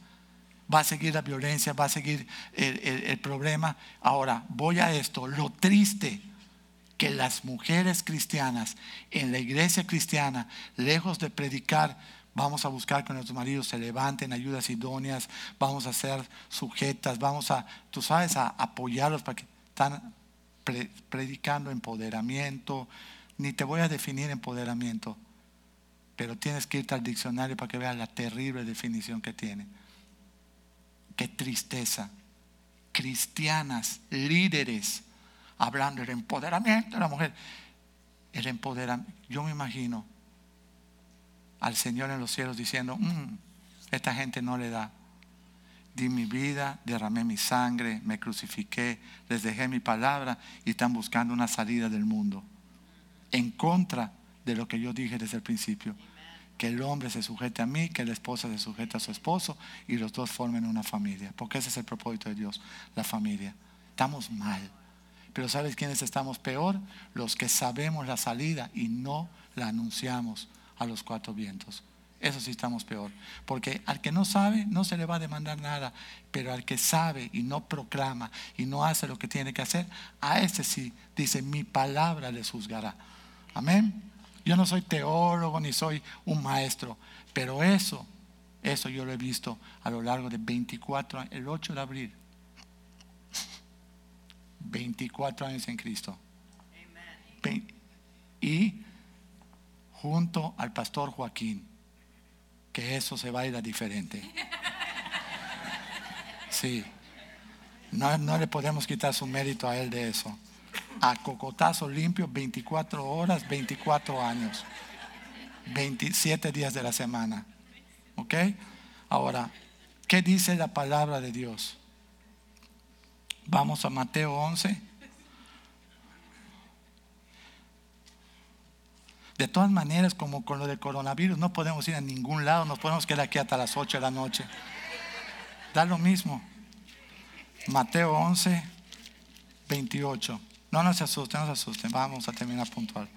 [0.74, 3.76] va a seguir la violencia, va a seguir el, problema.
[4.02, 6.22] Ahora, voy a esto, lo triste
[6.98, 8.76] que las mujeres cristianas
[9.10, 11.98] en la iglesia cristiana, lejos de predicar,
[12.36, 17.52] vamos a buscar que nuestros maridos se levanten, ayudas idóneas, vamos a ser sujetas, vamos
[17.52, 20.14] a, tú sabes, a apoyarlos para que están
[21.10, 22.88] predicando empoderamiento.
[23.38, 25.18] Ni te voy a definir empoderamiento,
[26.16, 29.66] pero tienes que irte al diccionario para que veas la terrible definición que tiene.
[31.20, 32.10] Qué tristeza.
[32.94, 35.04] Cristianas, líderes,
[35.58, 37.34] hablando del empoderamiento de la mujer.
[38.32, 39.12] El empoderamiento.
[39.28, 40.06] Yo me imagino
[41.60, 43.38] al Señor en los cielos diciendo, mm,
[43.92, 44.94] esta gente no le da.
[45.94, 51.34] Di mi vida, derramé mi sangre, me crucifiqué, les dejé mi palabra y están buscando
[51.34, 52.46] una salida del mundo.
[53.34, 54.14] En contra
[54.46, 55.98] de lo que yo dije desde el principio
[56.60, 59.58] que el hombre se sujete a mí, que la esposa se sujete a su esposo
[59.88, 61.34] y los dos formen una familia.
[61.38, 62.60] Porque ese es el propósito de Dios,
[62.98, 63.56] la familia.
[63.92, 64.70] Estamos mal.
[65.32, 66.78] Pero ¿sabes quiénes estamos peor?
[67.14, 71.82] Los que sabemos la salida y no la anunciamos a los cuatro vientos.
[72.20, 73.10] Eso sí estamos peor.
[73.46, 75.94] Porque al que no sabe no se le va a demandar nada.
[76.30, 79.86] Pero al que sabe y no proclama y no hace lo que tiene que hacer,
[80.20, 82.96] a ese sí dice, mi palabra les juzgará.
[83.54, 84.10] Amén.
[84.46, 86.98] Yo no soy teólogo ni soy un maestro,
[87.34, 88.06] pero eso,
[88.64, 92.14] eso yo lo he visto a lo largo de 24 años, el 8 de abril.
[94.60, 96.18] 24 años en Cristo.
[98.42, 98.82] Y
[99.94, 101.68] junto al pastor Joaquín,
[102.72, 104.22] que eso se va a ir a diferente.
[106.50, 106.84] Sí,
[107.92, 110.38] no, no le podemos quitar su mérito a él de eso
[111.02, 114.66] a cocotazo limpio 24 horas, 24 años.
[115.68, 117.46] 27 días de la semana.
[118.16, 118.34] ¿Ok?
[119.10, 119.50] Ahora,
[120.08, 121.78] ¿qué dice la palabra de Dios?
[123.46, 124.82] Vamos a Mateo 11.
[129.38, 132.78] De todas maneras, como con lo del coronavirus, no podemos ir a ningún lado, nos
[132.78, 134.46] podemos quedar aquí hasta las 8 de la noche.
[135.74, 136.42] Da lo mismo.
[137.68, 138.64] Mateo 11,
[139.70, 140.42] 28.
[140.72, 141.92] No, no se asusten, no se asusten.
[141.92, 143.08] Vamos a terminar puntual.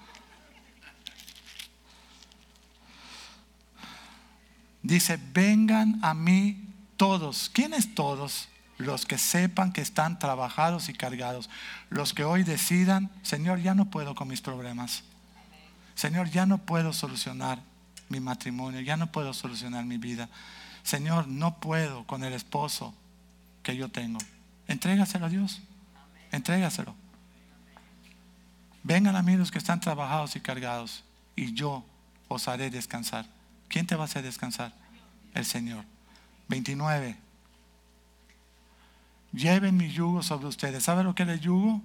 [4.82, 7.50] Dice, vengan a mí todos.
[7.52, 8.48] ¿Quiénes todos?
[8.78, 11.48] Los que sepan que están trabajados y cargados.
[11.88, 15.04] Los que hoy decidan, Señor, ya no puedo con mis problemas.
[15.94, 17.60] Señor, ya no puedo solucionar
[18.08, 20.28] mi matrimonio, ya no puedo solucionar mi vida.
[20.82, 22.94] Señor, no puedo con el esposo
[23.62, 24.18] que yo tengo.
[24.66, 25.60] Entrégaselo a Dios.
[26.32, 27.01] Entrégaselo.
[28.82, 31.04] Vengan a mí los que están trabajados y cargados,
[31.36, 31.84] y yo
[32.28, 33.26] os haré descansar.
[33.68, 34.72] ¿Quién te va a hacer descansar?
[35.34, 35.84] El Señor.
[36.48, 37.16] 29.
[39.32, 40.82] Lleven mi yugo sobre ustedes.
[40.82, 41.80] ¿Sabe lo que es el yugo?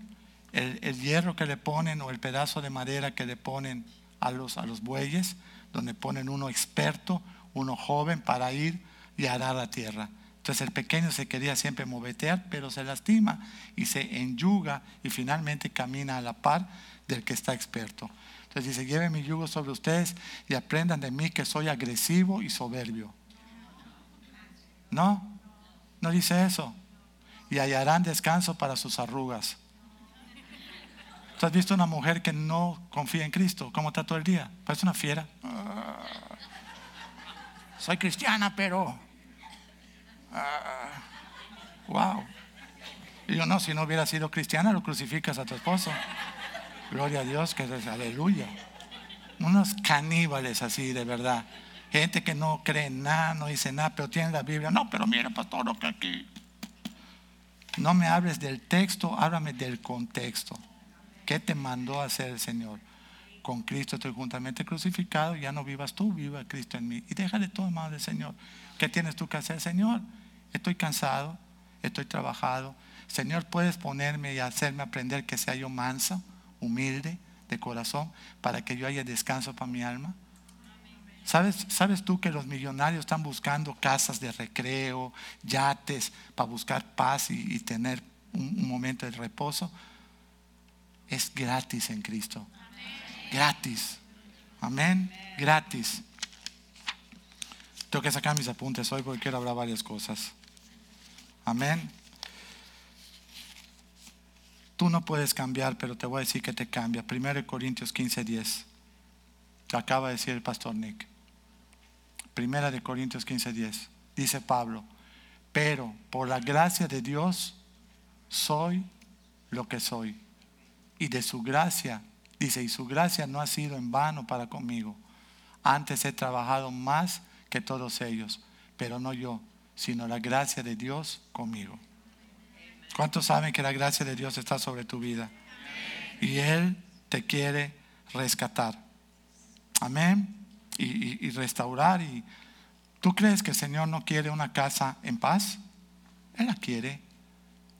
[0.51, 3.85] El, el, hierro que le ponen o el pedazo de madera que le ponen
[4.19, 5.35] a los, a los bueyes,
[5.71, 7.21] donde ponen uno experto,
[7.53, 8.81] uno joven para ir
[9.17, 10.09] y arar la tierra.
[10.47, 15.71] Entonces el pequeño se quería siempre movetear, pero se lastima y se enyuga y finalmente
[15.71, 16.69] camina a la par
[17.05, 18.09] del que está experto.
[18.43, 20.15] Entonces dice, lleven mi yugo sobre ustedes
[20.47, 23.13] y aprendan de mí que soy agresivo y soberbio.
[24.89, 25.37] No,
[25.99, 26.73] no dice eso.
[27.49, 29.57] Y hallarán descanso para sus arrugas.
[31.41, 33.69] ¿Tú has visto una mujer que no confía en Cristo?
[33.73, 34.49] ¿Cómo está todo el día?
[34.63, 35.27] Parece una fiera.
[35.43, 36.05] Ah,
[37.77, 39.06] soy cristiana, pero...
[40.33, 40.89] Ah,
[41.87, 42.25] wow.
[43.27, 45.91] Y yo no, si no hubiera sido cristiana, lo crucificas a tu esposo.
[46.91, 48.47] Gloria a Dios, que es aleluya.
[49.39, 51.45] Unos caníbales así, de verdad.
[51.91, 54.71] Gente que no cree nada, no dice nada, pero tiene la Biblia.
[54.71, 56.27] No, pero mira, pastor, lo que aquí.
[57.77, 60.57] No me hables del texto, háblame del contexto.
[61.25, 62.79] ¿Qué te mandó a hacer el Señor?
[63.41, 67.03] Con Cristo estoy juntamente crucificado, ya no vivas tú, viva Cristo en mí.
[67.07, 68.33] Y déjale todo en manos del Señor.
[68.77, 70.01] ¿Qué tienes tú que hacer, Señor?
[70.53, 71.37] Estoy cansado,
[71.81, 72.75] estoy trabajado.
[73.07, 76.21] Señor, puedes ponerme y hacerme aprender que sea yo mansa,
[76.59, 77.17] humilde,
[77.49, 78.11] de corazón,
[78.41, 80.13] para que yo haya descanso para mi alma.
[81.23, 85.13] ¿Sabes, ¿Sabes tú que los millonarios están buscando casas de recreo,
[85.43, 88.01] yates, para buscar paz y, tener
[88.33, 89.71] un, momento de reposo?
[91.09, 92.47] Es gratis en Cristo.
[93.31, 93.97] Gratis.
[94.61, 95.11] Amén.
[95.37, 96.01] Gratis.
[97.89, 100.31] Tengo que sacar mis apuntes hoy porque quiero hablar varias cosas.
[101.45, 101.89] Amén.
[104.75, 107.03] Tú no puedes cambiar, pero te voy a decir que te cambia.
[107.09, 108.65] 1 Corintios 15, 10.
[109.73, 111.07] Acaba de decir el pastor Nick.
[112.33, 113.89] Primera de Corintios 15, 10.
[114.15, 114.83] Dice Pablo,
[115.51, 117.55] pero por la gracia de Dios
[118.29, 118.83] soy
[119.49, 120.15] lo que soy.
[120.99, 122.01] Y de su gracia,
[122.39, 124.95] dice, y su gracia no ha sido en vano para conmigo.
[125.63, 128.41] Antes he trabajado más que todos ellos,
[128.77, 129.41] pero no yo,
[129.75, 131.79] sino la gracia de Dios conmigo.
[132.95, 135.29] ¿Cuántos saben que la gracia de Dios está sobre tu vida?
[136.19, 136.77] Y Él
[137.09, 137.73] te quiere
[138.13, 138.77] rescatar.
[139.81, 140.35] Amén.
[140.77, 142.01] Y, y, restaurar.
[142.01, 142.23] Y
[143.01, 145.59] ¿Tú crees que el Señor no quiere una casa en paz?
[146.35, 147.01] Él la quiere.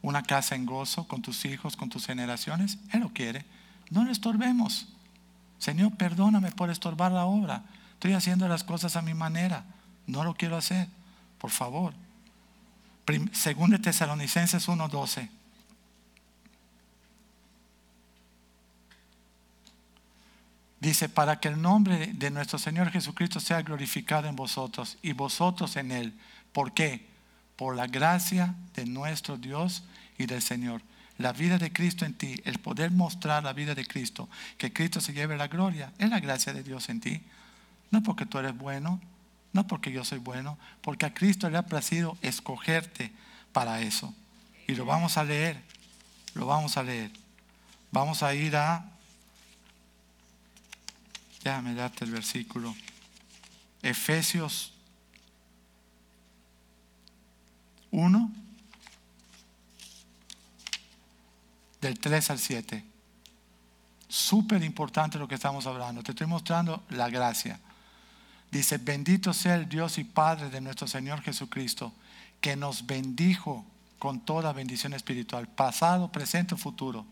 [0.02, 2.78] Una casa en gozo con tus hijos, con tus generaciones.
[2.92, 3.46] Él lo quiere.
[3.90, 4.88] No le estorbemos.
[5.58, 7.64] Señor, perdóname por estorbar la obra.
[7.98, 9.66] Estoy haciendo las cosas a mi manera.
[10.06, 10.88] No lo quiero hacer.
[11.40, 11.96] Por favor.
[13.32, 15.32] Según de Tesalonicenses 1:12.
[20.80, 25.76] Dice, para que el nombre de nuestro Señor Jesucristo sea glorificado en vosotros y vosotros
[25.76, 26.14] en Él.
[26.54, 27.08] ¿Por qué?
[27.56, 29.84] Por la gracia de nuestro Dios
[30.20, 30.84] y del Señor.
[31.18, 34.30] La vida de Cristo en ti, el poder mostrar la vida de Cristo,
[34.60, 37.24] que Cristo se lleve la gloria, es la gracia de Dios en ti.
[37.92, 39.00] No porque tú eres bueno,
[39.54, 43.12] no porque yo soy bueno, porque a Cristo le ha placido escogerte
[43.54, 44.14] para eso.
[44.68, 45.62] Y lo vamos a leer,
[46.34, 47.12] lo vamos a leer.
[47.92, 48.86] Vamos a ir a,
[51.44, 52.76] déjame darte el versículo,
[53.82, 54.74] Efesios
[57.92, 58.32] 1,
[61.82, 62.84] del 3 al 7.
[64.10, 66.04] Súper importante lo que estamos hablando.
[66.04, 67.60] Te estoy mostrando la gracia.
[68.52, 71.94] Dice, bendito sea el Dios y Padre de nuestro Señor Jesucristo,
[72.40, 73.66] que nos bendijo
[74.00, 77.06] con toda bendición espiritual, pasado, presente, futuro.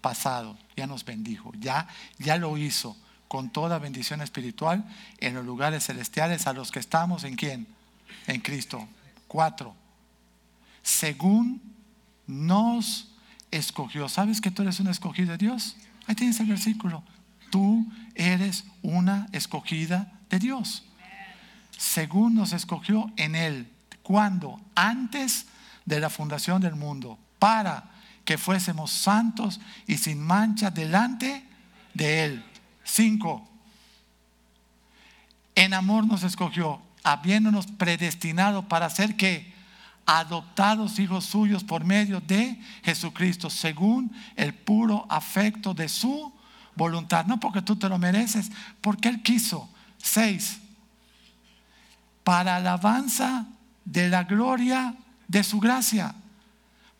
[0.00, 1.86] Pasado, ya nos bendijo, ya,
[2.18, 2.96] ya lo hizo
[3.28, 4.84] con toda bendición espiritual
[5.20, 7.66] en los lugares celestiales a los que estamos en quién?
[8.26, 8.86] En Cristo.
[9.26, 9.74] Cuatro.
[10.82, 11.62] Según
[12.26, 13.08] nos
[13.50, 14.08] escogió.
[14.08, 15.76] ¿Sabes que tú eres un escogido de Dios?
[16.06, 17.02] Ahí tienes el versículo.
[17.50, 20.84] Tú eres una escogida Dios.
[21.76, 23.68] Según nos escogió en Él.
[24.02, 25.46] cuando Antes
[25.84, 27.18] de la fundación del mundo.
[27.38, 27.90] Para
[28.24, 31.44] que fuésemos santos y sin mancha delante
[31.94, 32.44] de Él.
[32.84, 33.48] Cinco.
[35.54, 39.52] En amor nos escogió, habiéndonos predestinado para ser que
[40.06, 46.32] adoptados hijos suyos por medio de Jesucristo, según el puro afecto de su
[46.74, 47.26] voluntad.
[47.26, 49.68] No porque tú te lo mereces, porque Él quiso.
[50.02, 50.58] Seis.
[52.24, 53.46] Para alabanza
[53.84, 54.94] de la gloria
[55.28, 56.14] de su gracia.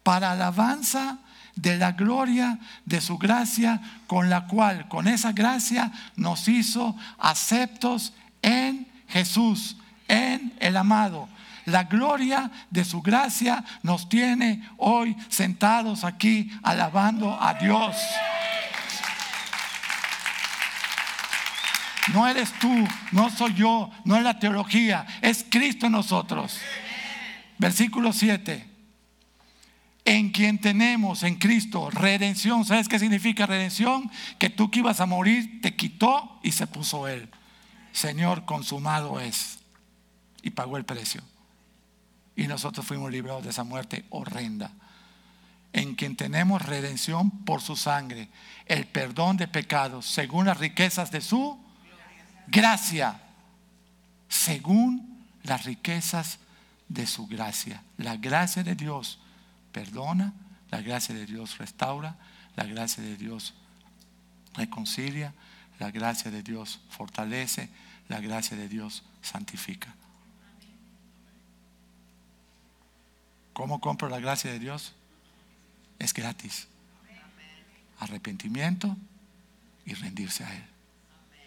[0.03, 1.19] Para alabanza
[1.55, 8.15] de la gloria de su gracia, con la cual, con esa gracia, nos hizo aceptos
[8.41, 9.77] en Jesús,
[10.09, 11.29] en el amado.
[11.67, 17.97] La gloria de su gracia nos tiene hoy sentados aquí alabando a Dios.
[22.12, 26.59] No eres tú, no soy yo, no es la teología, es Cristo en nosotros.
[27.59, 28.73] Versículo 7
[30.05, 32.65] en quien tenemos en Cristo redención.
[32.65, 34.11] ¿Sabes qué significa redención?
[34.38, 37.29] Que tú que ibas a morir te quitó y se puso Él.
[37.93, 39.61] Señor, consumado es.
[40.43, 41.23] Y pagó el precio.
[42.35, 44.73] Y nosotros fuimos librados de esa muerte horrenda.
[45.73, 48.29] En quien tenemos redención por su sangre,
[48.67, 51.62] el perdón de pecados, según las riquezas de su
[52.53, 53.21] gracia.
[54.29, 56.38] Según las riquezas
[56.88, 57.83] de su gracia.
[57.97, 59.19] La gracia de Dios
[59.73, 60.33] perdona,
[60.71, 62.17] la gracia de Dios restaura,
[62.55, 63.55] la gracia de Dios
[64.55, 65.33] reconcilia,
[65.79, 67.71] la gracia de Dios fortalece,
[68.09, 69.95] la gracia de Dios santifica.
[73.53, 74.93] ¿Cómo compro la gracia de Dios?
[75.99, 76.69] Es gratis.
[77.99, 78.97] Arrepentimiento
[79.85, 80.71] y rendirse a Él.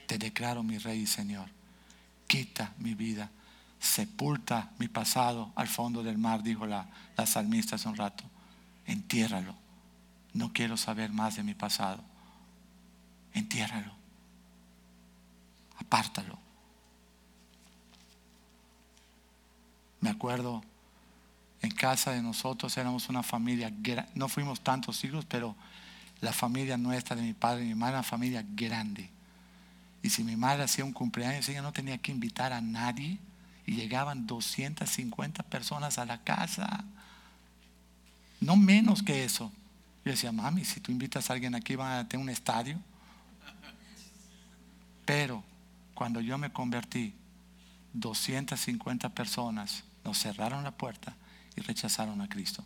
[0.07, 1.49] Te declaro mi Rey y Señor.
[2.27, 3.29] Quita mi vida
[3.79, 8.23] sepulta mi pasado al fondo del mar, dijo la, la salmista hace un rato.
[8.85, 9.55] Entiérralo.
[10.33, 12.03] No quiero saber más de mi pasado.
[13.33, 13.93] Entiérralo.
[15.77, 16.37] Apártalo.
[20.01, 20.63] Me acuerdo
[21.61, 23.73] en casa de nosotros éramos una familia,
[24.13, 25.55] no fuimos tantos hijos, pero
[26.21, 29.09] la familia nuestra de mi padre y mi era una familia grande.
[30.05, 33.17] Y si mi madre hacía un cumpleaños, ella no tenía que invitar a nadie
[33.65, 36.85] y llegaban 250 personas a la casa.
[38.39, 39.51] No menos que eso.
[40.05, 42.79] Yo decía, mami, si tú invitas a alguien aquí, van a tener un estadio.
[45.05, 45.43] Pero
[45.95, 47.15] cuando yo me convertí,
[47.93, 51.15] 250 personas nos cerraron la puerta
[51.55, 52.63] y rechazaron a Cristo.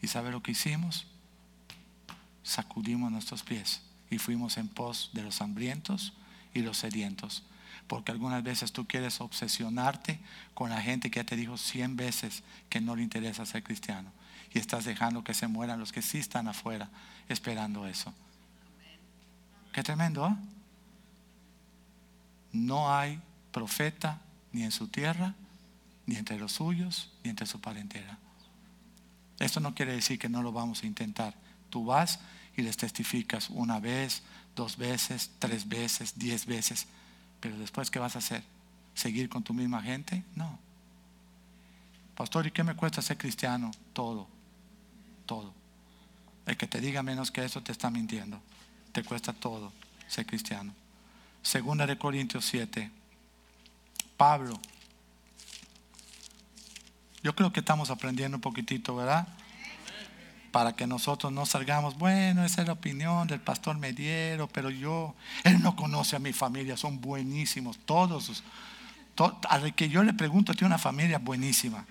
[0.00, 1.06] ¿Y sabe lo que hicimos?
[2.42, 6.14] Sacudimos nuestros pies y fuimos en pos de los hambrientos
[6.58, 7.42] y los sedientos
[7.88, 10.20] porque algunas veces tú quieres obsesionarte
[10.54, 14.12] con la gente que ya te dijo cien veces que no le interesa ser cristiano
[14.52, 16.88] y estás dejando que se mueran los que sí están afuera
[17.28, 18.14] esperando eso.
[19.72, 20.36] Qué tremendo, ¿eh?
[22.52, 23.20] No hay
[23.52, 24.20] profeta
[24.52, 25.34] ni en su tierra,
[26.06, 28.18] ni entre los suyos, ni entre su parentela.
[29.38, 31.34] Esto no quiere decir que no lo vamos a intentar.
[31.70, 32.20] Tú vas
[32.56, 34.22] y les testificas una vez,
[34.58, 36.86] dos veces, tres veces, diez veces
[37.40, 38.42] pero después, ¿qué vas a hacer?
[38.94, 40.24] ¿Seguir con tu misma gente?
[40.34, 40.58] No.
[42.16, 43.70] Pastor, ¿y qué me cuesta ser cristiano?
[43.92, 44.28] Todo,
[45.24, 45.54] todo.
[46.46, 48.40] El que te diga menos que eso te está mintiendo.
[48.92, 49.72] Te cuesta todo
[50.08, 50.74] ser cristiano.
[51.42, 52.90] Segunda de Corintios 7.
[54.16, 54.58] Pablo.
[57.22, 59.28] Yo creo que estamos aprendiendo un poquitito, ¿verdad?
[60.50, 65.14] Para que nosotros no salgamos, bueno, esa es la opinión del pastor Mediero, pero yo,
[65.44, 68.42] él no conoce a mi familia, son buenísimos, todos.
[69.48, 71.86] al que yo le pregunto, tiene una familia buenísima.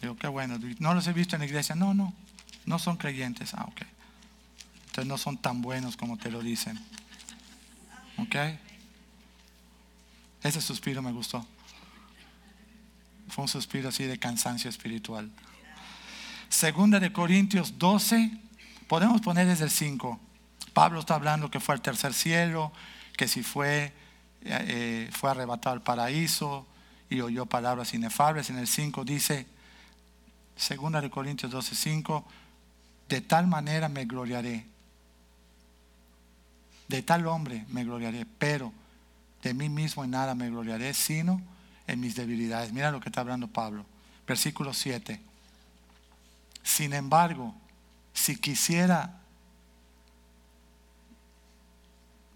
[0.00, 2.12] Digo, qué bueno, no los he visto en la iglesia, no, no,
[2.66, 3.82] no son creyentes, ah, ok.
[4.86, 6.78] Entonces no son tan buenos como te lo dicen.
[8.18, 8.36] ¿Ok?
[10.42, 11.46] Ese suspiro me gustó.
[13.28, 15.30] Fue un suspiro así de cansancio espiritual.
[16.56, 18.30] Segunda de Corintios 12,
[18.88, 20.18] podemos poner desde el 5.
[20.72, 22.72] Pablo está hablando que fue al tercer cielo,
[23.14, 23.92] que si fue,
[24.40, 26.66] eh, fue arrebatado al paraíso
[27.10, 28.48] y oyó palabras inefables.
[28.48, 29.46] En el 5 dice,
[30.56, 32.24] segunda de Corintios 12, 5,
[33.10, 34.64] de tal manera me gloriaré.
[36.88, 38.72] De tal hombre me gloriaré, pero
[39.42, 41.38] de mí mismo en nada me gloriaré, sino
[41.86, 42.72] en mis debilidades.
[42.72, 43.84] Mira lo que está hablando Pablo.
[44.26, 45.35] Versículo 7.
[46.66, 47.54] Sin embargo,
[48.12, 49.20] si quisiera,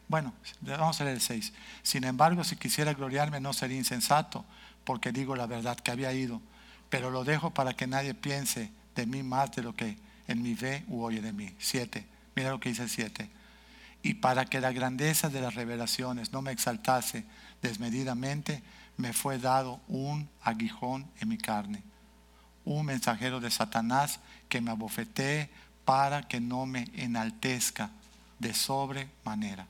[0.06, 1.52] bueno, vamos a leer el 6.
[1.82, 4.44] Sin embargo, si quisiera gloriarme no sería insensato,
[4.84, 6.40] porque digo la verdad que había ido,
[6.90, 10.54] pero lo dejo para que nadie piense de mí más de lo que en mi
[10.54, 11.52] ve u oye de mí.
[11.58, 12.06] 7.
[12.36, 13.28] Mira lo que dice el 7.
[14.04, 17.24] Y para que la grandeza de las revelaciones no me exaltase
[17.62, 18.62] desmedidamente,
[18.96, 21.82] me fue dado un aguijón en mi carne,
[22.64, 25.50] un mensajero de Satanás que me abofetee
[25.84, 27.90] para que no me enaltezca
[28.38, 29.66] de sobremanera.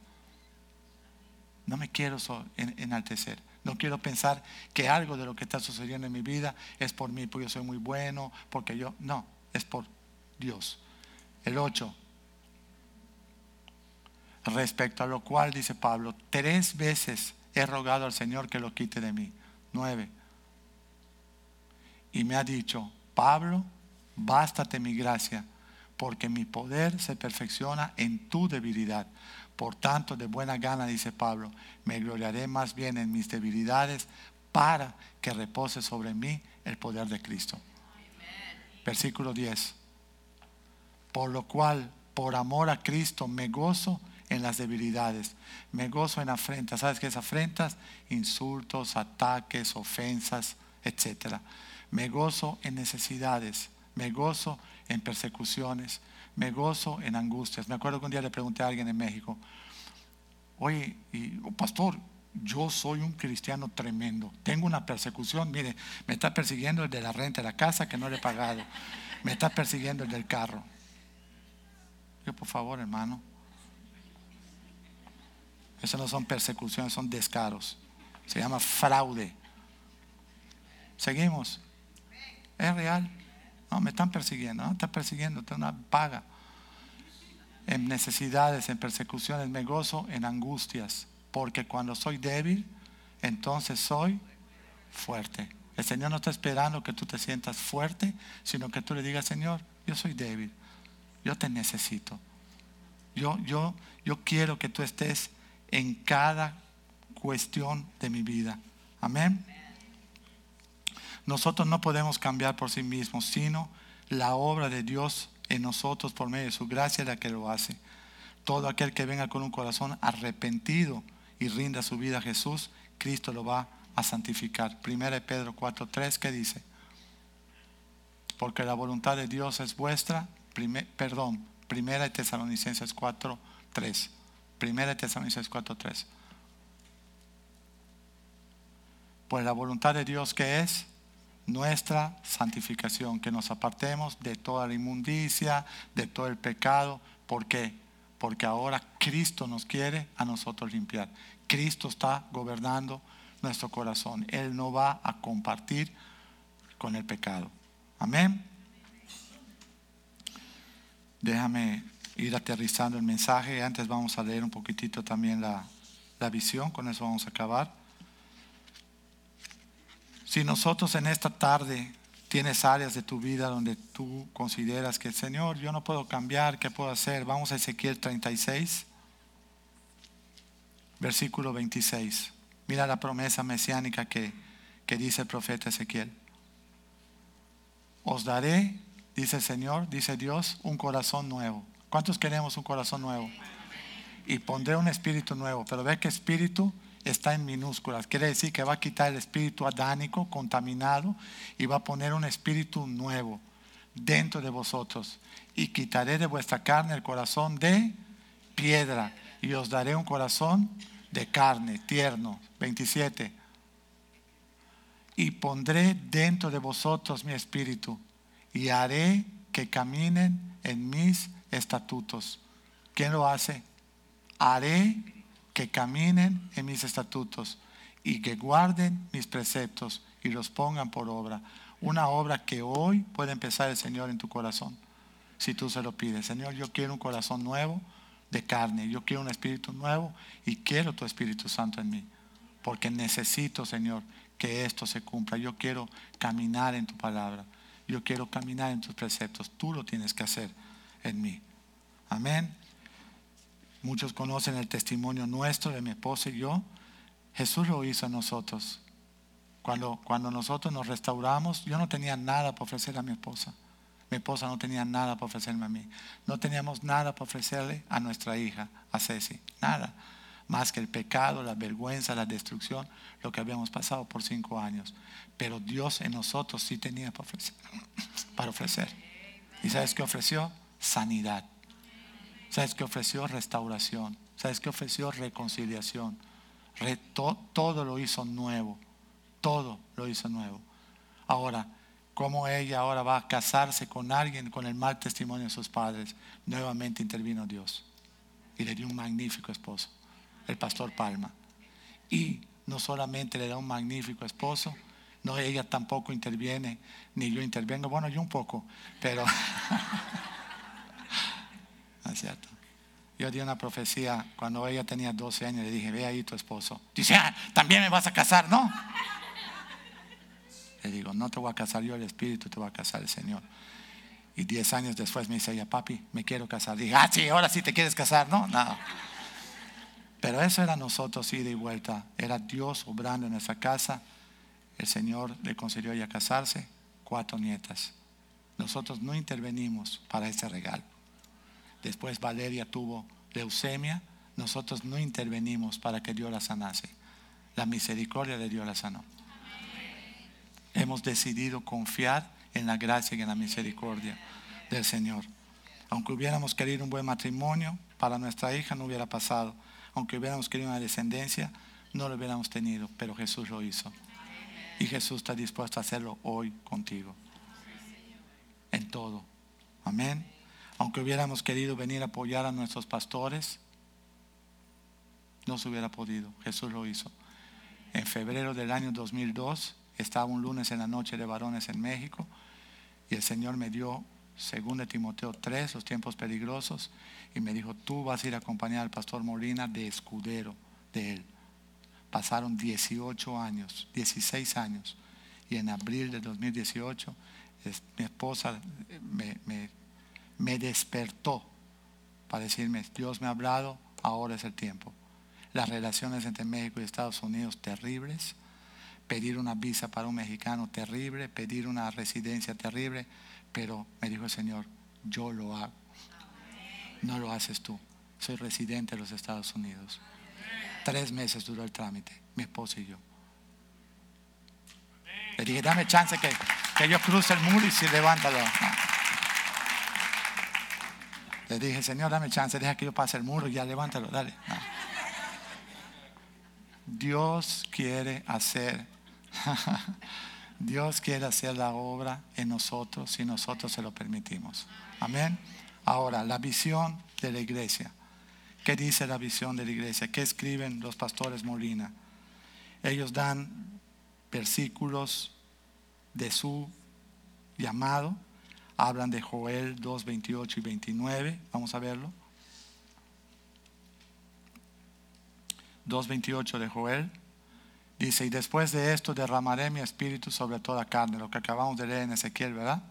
[1.66, 2.16] No me quiero
[2.57, 3.38] enaltecer.
[3.62, 7.11] No quiero pensar que algo de lo que está sucediendo en mi vida es por
[7.11, 8.95] mí, porque yo soy muy bueno, porque yo...
[8.99, 9.84] No, es por
[10.38, 10.78] Dios.
[11.45, 11.95] El 8.
[14.47, 19.01] Respecto a lo cual, dice Pablo, tres veces he rogado al Señor que lo quite
[19.01, 19.32] de mí.
[19.72, 20.09] 9.
[22.12, 23.64] Y me ha dicho, Pablo,
[24.16, 25.44] bástate mi gracia,
[25.96, 29.06] porque mi poder se perfecciona en tu debilidad.
[29.56, 31.50] Por tanto, de buena gana, dice Pablo,
[31.84, 34.08] me gloriaré más bien en mis debilidades
[34.52, 37.58] para que repose sobre mí el poder de Cristo.
[38.84, 39.74] Versículo 10.
[41.12, 44.00] Por lo cual, por amor a Cristo, me gozo
[44.30, 45.34] en las debilidades,
[45.72, 46.80] me gozo en afrentas.
[46.80, 47.76] ¿Sabes qué es afrentas?
[48.08, 51.34] Insultos, ataques, ofensas, etc.
[51.91, 56.01] Me gozo en necesidades, me gozo en persecuciones,
[56.36, 57.68] me gozo en angustias.
[57.68, 59.36] Me acuerdo que un día le pregunté a alguien en México,
[60.59, 61.99] oye, y, pastor,
[62.32, 64.32] yo soy un cristiano tremendo.
[64.43, 65.51] Tengo una persecución.
[65.51, 65.74] Mire,
[66.07, 68.62] me está persiguiendo el de la renta de la casa que no le he pagado.
[69.24, 70.62] Me está persiguiendo el del carro.
[72.24, 73.20] Yo, por favor, hermano.
[75.82, 77.76] Eso no son persecuciones, son descaros.
[78.26, 79.34] Se llama fraude.
[80.97, 81.61] Seguimos.
[82.61, 83.11] Es real.
[83.70, 84.64] No, me están persiguiendo.
[84.64, 85.42] No, están persiguiendo.
[85.42, 86.22] Tengo una paga.
[87.66, 91.06] En necesidades, en persecuciones, me gozo en angustias.
[91.30, 92.66] Porque cuando soy débil,
[93.22, 94.20] entonces soy
[94.92, 95.48] fuerte.
[95.76, 99.24] El Señor no está esperando que tú te sientas fuerte, sino que tú le digas,
[99.24, 100.52] Señor, yo soy débil.
[101.24, 102.18] Yo te necesito.
[103.14, 105.30] Yo, yo, yo quiero que tú estés
[105.70, 106.54] en cada
[107.14, 108.58] cuestión de mi vida.
[109.00, 109.44] Amén.
[111.30, 113.68] Nosotros no podemos cambiar por sí mismos, sino
[114.08, 117.48] la obra de Dios en nosotros por medio de su gracia es la que lo
[117.48, 117.76] hace.
[118.42, 121.04] Todo aquel que venga con un corazón arrepentido
[121.38, 124.80] y rinda su vida a Jesús, Cristo lo va a santificar.
[124.80, 126.64] Primera de Pedro 4:3, ¿qué dice?
[128.36, 130.26] Porque la voluntad de Dios es vuestra,
[130.96, 134.10] perdón, Primera de Tesalonicenses 4:3.
[134.58, 136.06] Primera Tesalonicenses 4:3.
[139.28, 140.89] Pues la voluntad de Dios que es
[141.53, 147.01] nuestra santificación, que nos apartemos de toda la inmundicia, de todo el pecado.
[147.26, 147.74] ¿Por qué?
[148.18, 151.09] Porque ahora Cristo nos quiere a nosotros limpiar.
[151.46, 153.01] Cristo está gobernando
[153.42, 154.26] nuestro corazón.
[154.28, 155.92] Él no va a compartir
[156.78, 157.51] con el pecado.
[157.98, 158.44] Amén.
[161.20, 161.84] Déjame
[162.16, 163.62] ir aterrizando el mensaje.
[163.62, 165.64] Antes vamos a leer un poquitito también la,
[166.18, 167.79] la visión, con eso vamos a acabar.
[170.30, 171.92] Si nosotros en esta tarde
[172.28, 176.70] tienes áreas de tu vida donde tú consideras que, Señor, yo no puedo cambiar, ¿qué
[176.70, 177.24] puedo hacer?
[177.24, 178.86] Vamos a Ezequiel 36,
[181.00, 182.32] versículo 26.
[182.68, 184.32] Mira la promesa mesiánica que,
[184.86, 186.12] que dice el profeta Ezequiel.
[188.04, 188.78] Os daré,
[189.16, 193.28] dice el Señor, dice Dios, un corazón nuevo ¿Cuántos queremos un corazón nuevo?
[194.26, 195.64] Y pondré un espíritu nuevo.
[195.68, 196.72] Pero ve que espíritu
[197.05, 198.07] está en minúsculas.
[198.07, 201.16] Quiere decir que va a quitar el espíritu adánico, contaminado,
[201.59, 203.40] y va a poner un espíritu nuevo
[203.94, 205.18] dentro de vosotros.
[205.55, 207.94] Y quitaré de vuestra carne el corazón de
[208.55, 209.14] piedra.
[209.42, 210.70] Y os daré un corazón
[211.11, 212.40] de carne, tierno.
[212.59, 213.32] 27.
[215.16, 217.98] Y pondré dentro de vosotros mi espíritu.
[218.53, 222.38] Y haré que caminen en mis estatutos.
[222.94, 223.62] ¿Quién lo hace?
[224.38, 224.96] Haré
[225.61, 227.58] que caminen en mis estatutos
[228.02, 231.42] y que guarden mis preceptos y los pongan por obra.
[231.82, 234.74] Una obra que hoy puede empezar el Señor en tu corazón,
[235.36, 236.24] si tú se lo pides.
[236.24, 237.78] Señor, yo quiero un corazón nuevo
[238.30, 240.14] de carne, yo quiero un espíritu nuevo
[240.46, 242.04] y quiero tu Espíritu Santo en mí,
[242.62, 244.02] porque necesito, Señor,
[244.38, 245.36] que esto se cumpla.
[245.36, 247.44] Yo quiero caminar en tu palabra,
[247.86, 249.50] yo quiero caminar en tus preceptos.
[249.58, 250.48] Tú lo tienes que hacer
[251.04, 251.38] en mí.
[252.08, 252.59] Amén.
[253.82, 256.62] Muchos conocen el testimonio nuestro de mi esposa y yo.
[257.34, 258.80] Jesús lo hizo a nosotros.
[259.62, 263.54] Cuando, cuando nosotros nos restauramos, yo no tenía nada para ofrecer a mi esposa.
[264.10, 265.88] Mi esposa no tenía nada para ofrecerme a mí.
[266.26, 269.40] No teníamos nada para ofrecerle a nuestra hija, a Ceci.
[269.62, 269.94] Nada.
[270.48, 272.88] Más que el pecado, la vergüenza, la destrucción,
[273.22, 274.94] lo que habíamos pasado por cinco años.
[275.36, 277.54] Pero Dios en nosotros sí tenía para ofrecer.
[278.34, 278.88] Para ofrecer.
[279.62, 280.50] ¿Y sabes qué ofreció?
[280.80, 281.44] Sanidad.
[282.51, 283.26] ¿Sabes qué ofreció?
[283.26, 284.18] Restauración.
[284.36, 285.11] ¿Sabes qué ofreció?
[285.12, 286.18] Reconciliación.
[287.53, 288.78] todo lo hizo nuevo.
[289.40, 290.61] Todo lo hizo nuevo.
[291.28, 291.68] Ahora,
[292.12, 296.16] ¿cómo ella ahora va a casarse con alguien con el mal testimonio de sus padres?
[296.44, 297.84] Nuevamente intervino Dios
[298.59, 299.88] y le dio un magnífico esposo,
[300.46, 301.30] el pastor Palma.
[302.11, 304.74] Y no solamente le da un magnífico esposo,
[305.22, 306.78] no, ella tampoco interviene,
[307.14, 308.64] ni yo intervengo, bueno, yo un poco,
[309.01, 309.24] pero...
[313.18, 316.80] Yo di una profecía cuando ella tenía 12 años, le dije, ve ahí tu esposo.
[316.94, 318.72] Dice, ah, también me vas a casar, ¿no?
[320.82, 323.08] Le digo, no te voy a casar yo el Espíritu, te va a casar el
[323.08, 323.42] Señor.
[324.36, 326.78] Y 10 años después me dice ella, papi, me quiero casar.
[326.78, 328.46] Dije, ah, sí, ahora sí te quieres casar, ¿no?
[328.48, 328.78] No.
[330.20, 332.04] Pero eso era nosotros ida y vuelta.
[332.16, 334.02] Era Dios obrando en esa casa.
[334.78, 336.66] El Señor le concedió a ella casarse,
[337.04, 337.92] cuatro nietas.
[338.56, 340.82] Nosotros no intervenimos para ese regalo.
[341.82, 344.02] Después Valeria tuvo leucemia.
[344.36, 346.88] Nosotros no intervenimos para que Dios la sanase.
[347.56, 349.04] La misericordia de Dios la sanó.
[350.74, 354.18] Hemos decidido confiar en la gracia y en la misericordia
[354.70, 355.24] del Señor.
[355.88, 359.54] Aunque hubiéramos querido un buen matrimonio, para nuestra hija no hubiera pasado.
[359.94, 361.50] Aunque hubiéramos querido una descendencia,
[361.92, 363.92] no lo hubiéramos tenido, pero Jesús lo hizo.
[364.78, 367.14] Y Jesús está dispuesto a hacerlo hoy contigo.
[368.70, 369.24] En todo.
[369.84, 370.39] Amén
[370.80, 373.58] aunque hubiéramos querido venir a apoyar a nuestros pastores,
[375.46, 376.32] no se hubiera podido.
[376.42, 377.12] Jesús lo hizo.
[377.92, 382.26] En febrero del año 2002 estaba un lunes en la noche de varones en México
[383.10, 384.02] y el Señor me dio,
[384.38, 386.90] según de Timoteo 3, los tiempos peligrosos,
[387.34, 390.54] y me dijo, tú vas a ir a acompañar al pastor Molina de escudero
[390.94, 391.24] de él.
[392.10, 394.96] Pasaron 18 años, 16 años,
[395.50, 397.14] y en abril de 2018
[397.98, 398.58] mi esposa
[399.02, 399.68] me, me
[400.41, 401.45] me despertó
[402.28, 404.93] para decirme, Dios me ha hablado, ahora es el tiempo.
[405.53, 408.36] Las relaciones entre México y Estados Unidos terribles,
[409.07, 413.07] pedir una visa para un mexicano terrible, pedir una residencia terrible,
[413.53, 414.64] pero me dijo el Señor,
[415.05, 415.74] yo lo hago.
[417.03, 417.78] No lo haces tú.
[418.18, 420.01] Soy residente de los Estados Unidos.
[420.84, 422.97] Tres meses duró el trámite, mi esposa y yo.
[425.36, 426.30] Le dije, dame chance que,
[426.78, 428.30] que yo cruce el muro y se levanta.
[431.51, 434.32] Le dije, Señor, dame chance, deja que yo pase el muro ya levántalo, dale.
[436.86, 438.86] Dios quiere hacer,
[440.61, 444.68] Dios quiere hacer la obra en nosotros si nosotros se lo permitimos.
[445.01, 445.36] Amén.
[445.84, 447.90] Ahora, la visión de la iglesia.
[448.64, 450.07] ¿Qué dice la visión de la iglesia?
[450.07, 451.90] ¿Qué escriben los pastores Molina?
[452.84, 453.80] Ellos dan
[454.30, 455.32] versículos
[456.14, 456.70] de su
[457.59, 458.14] llamado
[458.88, 461.40] hablan de Joel 2, 28 y 29.
[461.52, 462.12] Vamos a verlo.
[465.86, 467.10] 2.28 de Joel.
[467.98, 471.86] Dice, y después de esto derramaré mi espíritu sobre toda carne, lo que acabamos de
[471.86, 472.82] leer en Ezequiel, ¿verdad?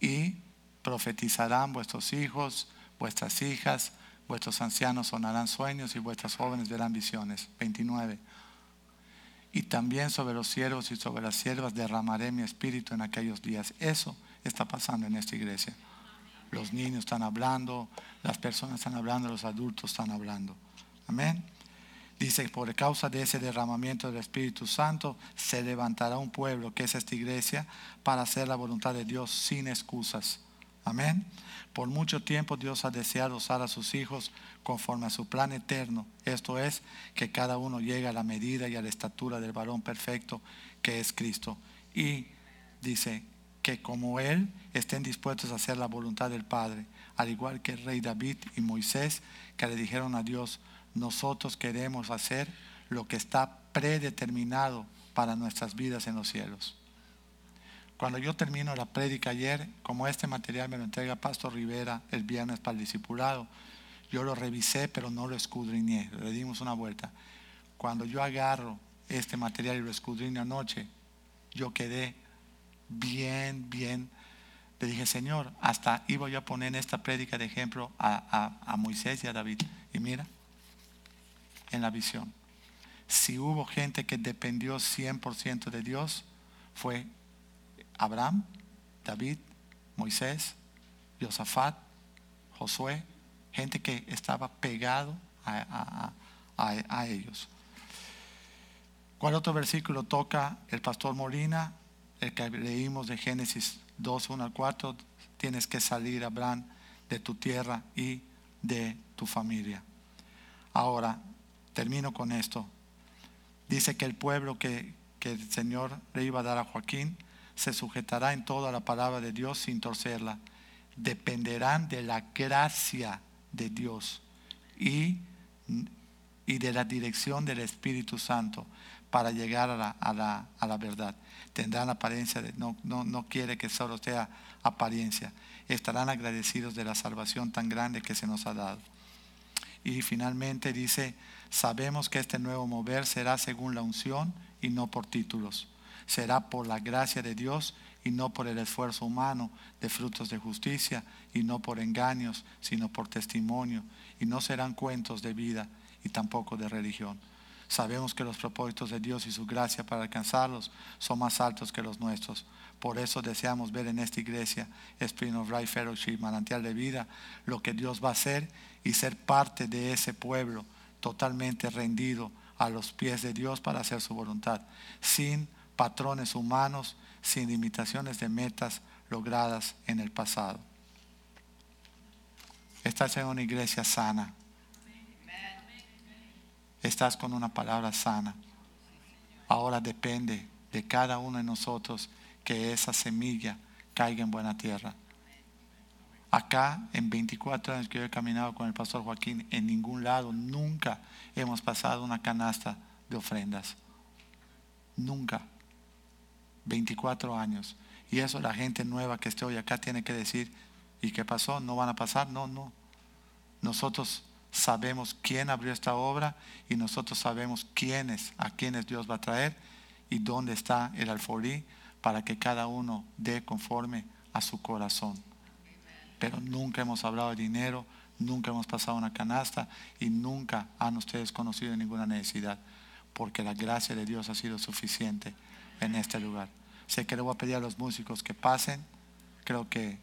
[0.00, 0.36] Y
[0.82, 2.68] profetizarán vuestros hijos,
[3.00, 3.92] vuestras hijas,
[4.28, 7.48] vuestros ancianos sonarán sueños y vuestras jóvenes verán visiones.
[7.58, 8.16] 29.
[9.52, 13.74] Y también sobre los siervos y sobre las siervas derramaré mi espíritu en aquellos días.
[13.80, 15.74] Eso está pasando en esta iglesia.
[16.50, 17.88] Los niños están hablando,
[18.22, 20.56] las personas están hablando, los adultos están hablando.
[21.06, 21.44] Amén.
[22.18, 26.94] Dice, por causa de ese derramamiento del Espíritu Santo, se levantará un pueblo, que es
[26.94, 27.66] esta iglesia,
[28.02, 30.40] para hacer la voluntad de Dios sin excusas.
[30.84, 31.24] Amén.
[31.72, 34.32] Por mucho tiempo Dios ha deseado usar a sus hijos
[34.62, 36.06] conforme a su plan eterno.
[36.24, 36.82] Esto es,
[37.14, 40.42] que cada uno llegue a la medida y a la estatura del varón perfecto,
[40.82, 41.56] que es Cristo.
[41.94, 42.26] Y
[42.82, 43.22] dice,
[43.62, 46.86] que como Él estén dispuestos a hacer la voluntad del Padre,
[47.16, 49.22] al igual que el rey David y Moisés,
[49.56, 50.60] que le dijeron a Dios,
[50.94, 52.48] nosotros queremos hacer
[52.88, 56.76] lo que está predeterminado para nuestras vidas en los cielos.
[57.96, 62.22] Cuando yo termino la prédica ayer, como este material me lo entrega Pastor Rivera el
[62.22, 63.46] viernes para el discipulado,
[64.10, 67.12] yo lo revisé pero no lo escudriñé, le dimos una vuelta.
[67.76, 70.86] Cuando yo agarro este material y lo escudriño anoche,
[71.52, 72.14] yo quedé
[72.90, 74.10] bien, bien.
[74.80, 79.22] Le dije, Señor, hasta iba yo a poner en esta prédica de ejemplo a, Moisés
[79.24, 79.60] y a David.
[79.92, 80.26] Y mira,
[81.70, 82.32] en la visión.
[83.06, 86.24] Si hubo gente que dependió 100% de Dios,
[86.74, 87.06] fue
[87.98, 88.44] Abraham,
[89.04, 89.38] David,
[89.96, 90.54] Moisés,
[91.20, 91.76] Josafat,
[92.58, 93.02] Josué,
[93.52, 96.12] gente que estaba pegado a,
[96.56, 97.48] a ellos.
[99.18, 101.74] ¿Cuál otro versículo toca el pastor Molina?
[102.20, 104.96] El que leímos de Génesis 2, 1 al 4.
[105.36, 106.64] Tienes que salir, Abraham,
[107.08, 108.22] de tu tierra y
[108.62, 109.82] de tu familia.
[110.72, 111.20] Ahora,
[111.72, 112.68] termino con esto.
[113.68, 117.16] Dice que el pueblo que, que el Señor le iba a dar a Joaquín
[117.54, 120.38] se sujetará en toda la palabra de Dios sin torcerla.
[120.96, 123.20] Dependerán de la gracia
[123.52, 124.22] de Dios
[124.78, 125.18] y,
[126.46, 128.66] y de la dirección del Espíritu Santo
[129.10, 131.14] para llegar a la, a la, a la verdad.
[131.52, 134.28] Tendrán apariencia de, no, no, no quiere que solo sea
[134.62, 135.32] apariencia.
[135.68, 138.80] Estarán agradecidos de la salvación tan grande que se nos ha dado.
[139.84, 141.14] Y finalmente dice,
[141.48, 145.68] sabemos que este nuevo mover será según la unción y no por títulos.
[146.06, 147.74] Será por la gracia de Dios
[148.04, 152.88] y no por el esfuerzo humano de frutos de justicia y no por engaños, sino
[152.88, 153.82] por testimonio.
[154.18, 155.68] Y no serán cuentos de vida
[156.04, 157.18] y tampoco de religión.
[157.70, 161.82] Sabemos que los propósitos de Dios y su gracia para alcanzarlos son más altos que
[161.82, 162.44] los nuestros.
[162.80, 164.66] Por eso deseamos ver en esta iglesia,
[164.98, 167.06] Spring of Life Fellowship, manantial de vida,
[167.46, 168.48] lo que Dios va a hacer
[168.82, 170.64] y ser parte de ese pueblo
[170.98, 174.62] totalmente rendido a los pies de Dios para hacer su voluntad,
[175.00, 175.46] sin
[175.76, 180.58] patrones humanos, sin limitaciones de metas logradas en el pasado.
[182.82, 184.34] Estás en una iglesia sana,
[186.82, 188.34] estás con una palabra sana.
[189.48, 192.08] Ahora depende de cada uno de nosotros
[192.44, 193.58] que esa semilla
[193.94, 194.94] caiga en buena tierra.
[196.30, 200.32] Acá, en 24 años que yo he caminado con el pastor Joaquín, en ningún lado,
[200.32, 201.00] nunca
[201.34, 202.76] hemos pasado una canasta
[203.08, 203.76] de ofrendas.
[204.96, 205.42] Nunca.
[206.66, 207.76] 24 años.
[208.12, 210.52] Y eso la gente nueva que esté hoy acá tiene que decir,
[211.02, 211.58] ¿y qué pasó?
[211.58, 212.30] ¿No van a pasar?
[212.30, 212.72] No, no.
[213.60, 216.36] Nosotros sabemos quién abrió esta obra
[216.68, 219.56] y nosotros sabemos quiénes, a quiénes Dios va a traer
[220.08, 221.64] y dónde está el alfolí
[222.00, 225.14] para que cada uno dé conforme a su corazón.
[226.18, 227.86] Pero nunca hemos hablado de dinero,
[228.18, 232.58] nunca hemos pasado una canasta y nunca han ustedes conocido ninguna necesidad,
[233.12, 235.34] porque la gracia de Dios ha sido suficiente
[235.80, 236.48] en este lugar.
[236.86, 238.84] Sé que le voy a pedir a los músicos que pasen,
[239.44, 239.98] creo que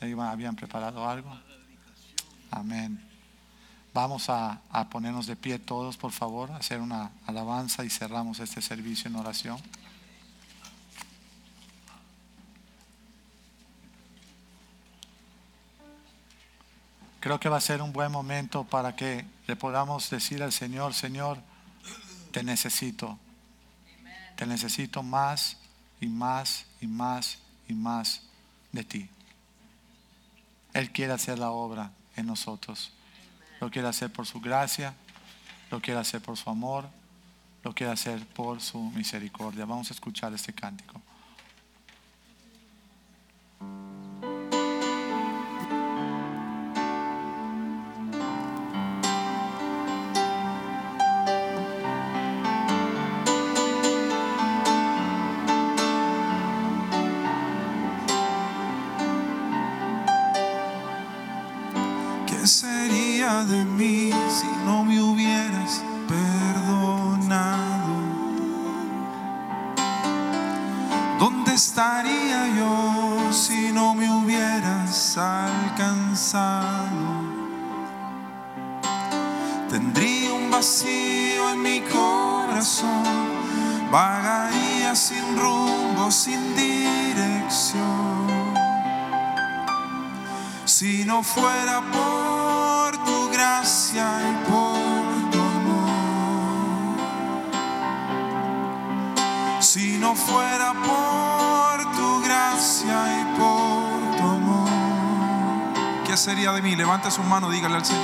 [0.00, 1.30] habían preparado algo.
[2.54, 3.04] Amén.
[3.92, 9.08] Vamos a, ponernos de pie todos, por favor, hacer una alabanza y cerramos este servicio
[9.08, 9.58] en oración.
[17.18, 20.94] Creo que va a ser un buen momento para que le podamos decir al Señor,
[20.94, 21.38] Señor,
[22.30, 23.18] te necesito.
[24.36, 25.56] Te necesito más
[26.00, 28.22] y más y más y más
[28.70, 29.10] de ti.
[30.72, 32.92] Él quiere hacer la obra en nosotros.
[33.60, 34.94] Lo quiere hacer por su gracia,
[35.70, 36.88] lo quiere hacer por su amor,
[37.62, 39.64] lo quiere hacer por su misericordia.
[39.64, 41.00] Vamos a escuchar este cántico.
[107.14, 108.03] Su mano, dígale al Señor.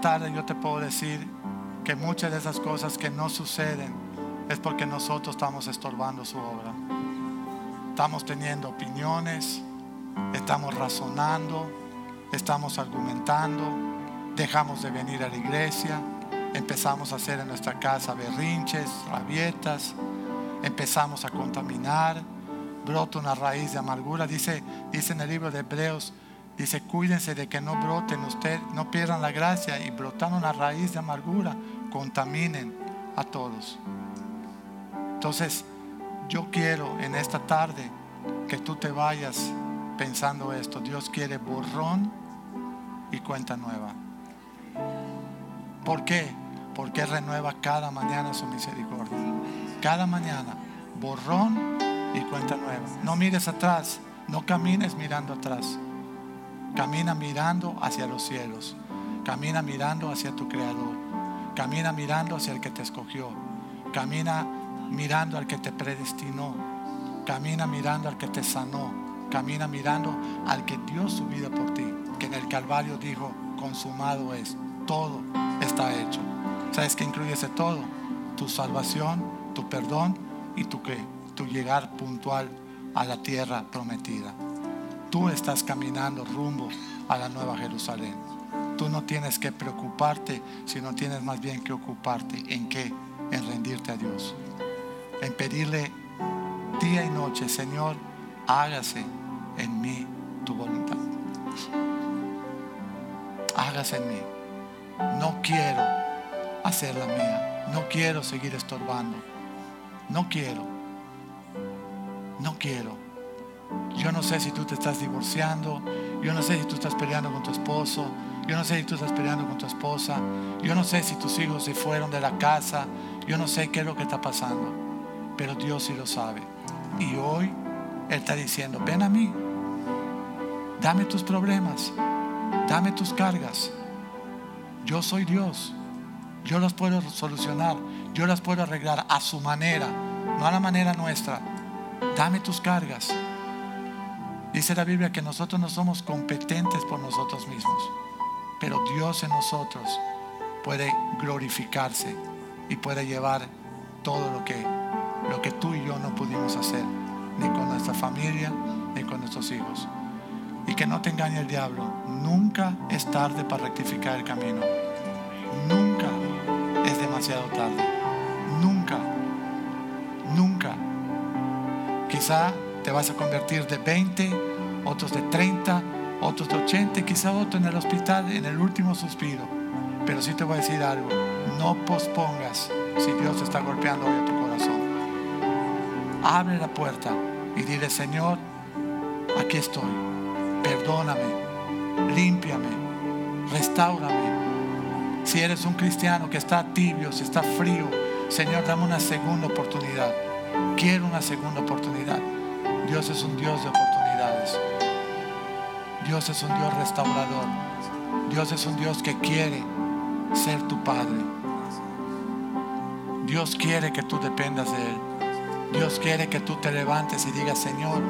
[0.00, 1.26] Tarde yo te puedo decir
[1.84, 3.92] que muchas de esas cosas que no suceden
[4.48, 6.72] es porque nosotros estamos estorbando su obra.
[7.90, 9.62] Estamos teniendo opiniones,
[10.32, 11.70] estamos razonando,
[12.32, 13.62] estamos argumentando,
[14.36, 16.00] dejamos de venir a la iglesia,
[16.54, 19.94] empezamos a hacer en nuestra casa berrinches, rabietas,
[20.62, 22.22] empezamos a contaminar,
[22.86, 24.26] brota una raíz de amargura.
[24.26, 26.14] Dice, dice en el libro de Hebreos,
[26.60, 30.92] dice, cuídense de que no broten usted, no pierdan la gracia y brotando una raíz
[30.92, 31.56] de amargura,
[31.90, 32.74] contaminen
[33.16, 33.78] a todos.
[35.14, 35.64] Entonces,
[36.28, 37.90] yo quiero en esta tarde
[38.48, 39.52] que tú te vayas
[39.96, 40.80] pensando esto.
[40.80, 42.12] Dios quiere borrón
[43.10, 43.92] y cuenta nueva.
[45.84, 46.30] ¿Por qué?
[46.74, 49.18] Porque renueva cada mañana su misericordia.
[49.80, 50.54] Cada mañana,
[51.00, 51.78] borrón
[52.14, 52.86] y cuenta nueva.
[53.02, 53.98] No mires atrás,
[54.28, 55.78] no camines mirando atrás.
[56.76, 58.76] Camina mirando hacia los cielos.
[59.24, 60.96] Camina mirando hacia tu Creador.
[61.54, 63.28] Camina mirando hacia el que te escogió.
[63.92, 64.46] Camina
[64.90, 66.54] mirando al que te predestinó.
[67.26, 68.92] Camina mirando al que te sanó.
[69.30, 70.16] Camina mirando
[70.46, 71.84] al que dio su vida por ti.
[72.18, 74.56] Que en el Calvario dijo, consumado es.
[74.86, 75.20] Todo
[75.60, 76.20] está hecho.
[76.72, 77.80] ¿Sabes qué incluye ese todo?
[78.36, 79.22] Tu salvación,
[79.54, 80.16] tu perdón
[80.56, 80.98] y tu qué?
[81.34, 82.48] Tu llegar puntual
[82.94, 84.34] a la tierra prometida.
[85.10, 86.68] Tú estás caminando rumbo
[87.08, 88.14] a la nueva Jerusalén.
[88.78, 92.42] Tú no tienes que preocuparte, sino tienes más bien que ocuparte.
[92.48, 92.92] ¿En qué?
[93.32, 94.34] En rendirte a Dios.
[95.20, 95.90] En pedirle
[96.80, 97.96] día y noche, Señor,
[98.46, 99.04] hágase
[99.58, 100.06] en mí
[100.44, 100.96] tu voluntad.
[103.56, 104.20] Hágase en mí.
[105.18, 105.82] No quiero
[106.62, 107.66] hacer la mía.
[107.72, 109.18] No quiero seguir estorbando.
[110.08, 110.64] No quiero.
[112.38, 112.99] No quiero.
[113.96, 115.82] Yo no sé si tú te estás divorciando.
[116.22, 118.06] Yo no sé si tú estás peleando con tu esposo.
[118.46, 120.18] Yo no sé si tú estás peleando con tu esposa.
[120.62, 122.86] Yo no sé si tus hijos se fueron de la casa.
[123.26, 124.72] Yo no sé qué es lo que está pasando.
[125.36, 126.42] Pero Dios sí lo sabe.
[126.98, 127.52] Y hoy
[128.08, 129.32] Él está diciendo, ven a mí.
[130.80, 131.92] Dame tus problemas.
[132.68, 133.70] Dame tus cargas.
[134.84, 135.74] Yo soy Dios.
[136.44, 137.76] Yo las puedo solucionar.
[138.14, 139.86] Yo las puedo arreglar a su manera.
[140.38, 141.40] No a la manera nuestra.
[142.16, 143.12] Dame tus cargas.
[144.52, 147.90] Dice la Biblia que nosotros no somos competentes por nosotros mismos,
[148.60, 149.88] pero Dios en nosotros
[150.64, 152.16] puede glorificarse
[152.68, 153.46] y puede llevar
[154.02, 154.60] todo lo que,
[155.28, 156.84] lo que tú y yo no pudimos hacer,
[157.38, 158.52] ni con nuestra familia,
[158.94, 159.86] ni con nuestros hijos.
[160.66, 164.60] Y que no te engañe el diablo, nunca es tarde para rectificar el camino.
[165.68, 166.08] Nunca
[166.84, 167.84] es demasiado tarde.
[168.60, 168.98] Nunca,
[170.34, 170.74] nunca.
[172.08, 172.52] Quizá
[172.82, 174.30] te vas a convertir de 20,
[174.84, 175.82] otros de 30,
[176.20, 179.42] otros de 80, quizá otro en el hospital en el último suspiro.
[180.06, 181.08] Pero sí te voy a decir algo,
[181.58, 184.80] no pospongas si Dios está golpeando hoy a tu corazón.
[186.22, 187.10] Abre la puerta
[187.56, 188.38] y dile, Señor,
[189.38, 189.90] aquí estoy,
[190.62, 192.68] perdóname, límpiame,
[193.52, 194.40] restaurame.
[195.24, 197.88] Si eres un cristiano que está tibio, si está frío,
[198.28, 200.14] Señor, dame una segunda oportunidad.
[200.76, 202.18] Quiero una segunda oportunidad.
[202.90, 204.58] Dios es un Dios de oportunidades.
[206.04, 207.44] Dios es un Dios restaurador.
[208.30, 209.62] Dios es un Dios que quiere
[210.34, 211.20] ser tu Padre.
[213.26, 214.96] Dios quiere que tú dependas de Él.
[215.72, 218.02] Dios quiere que tú te levantes y digas, Señor,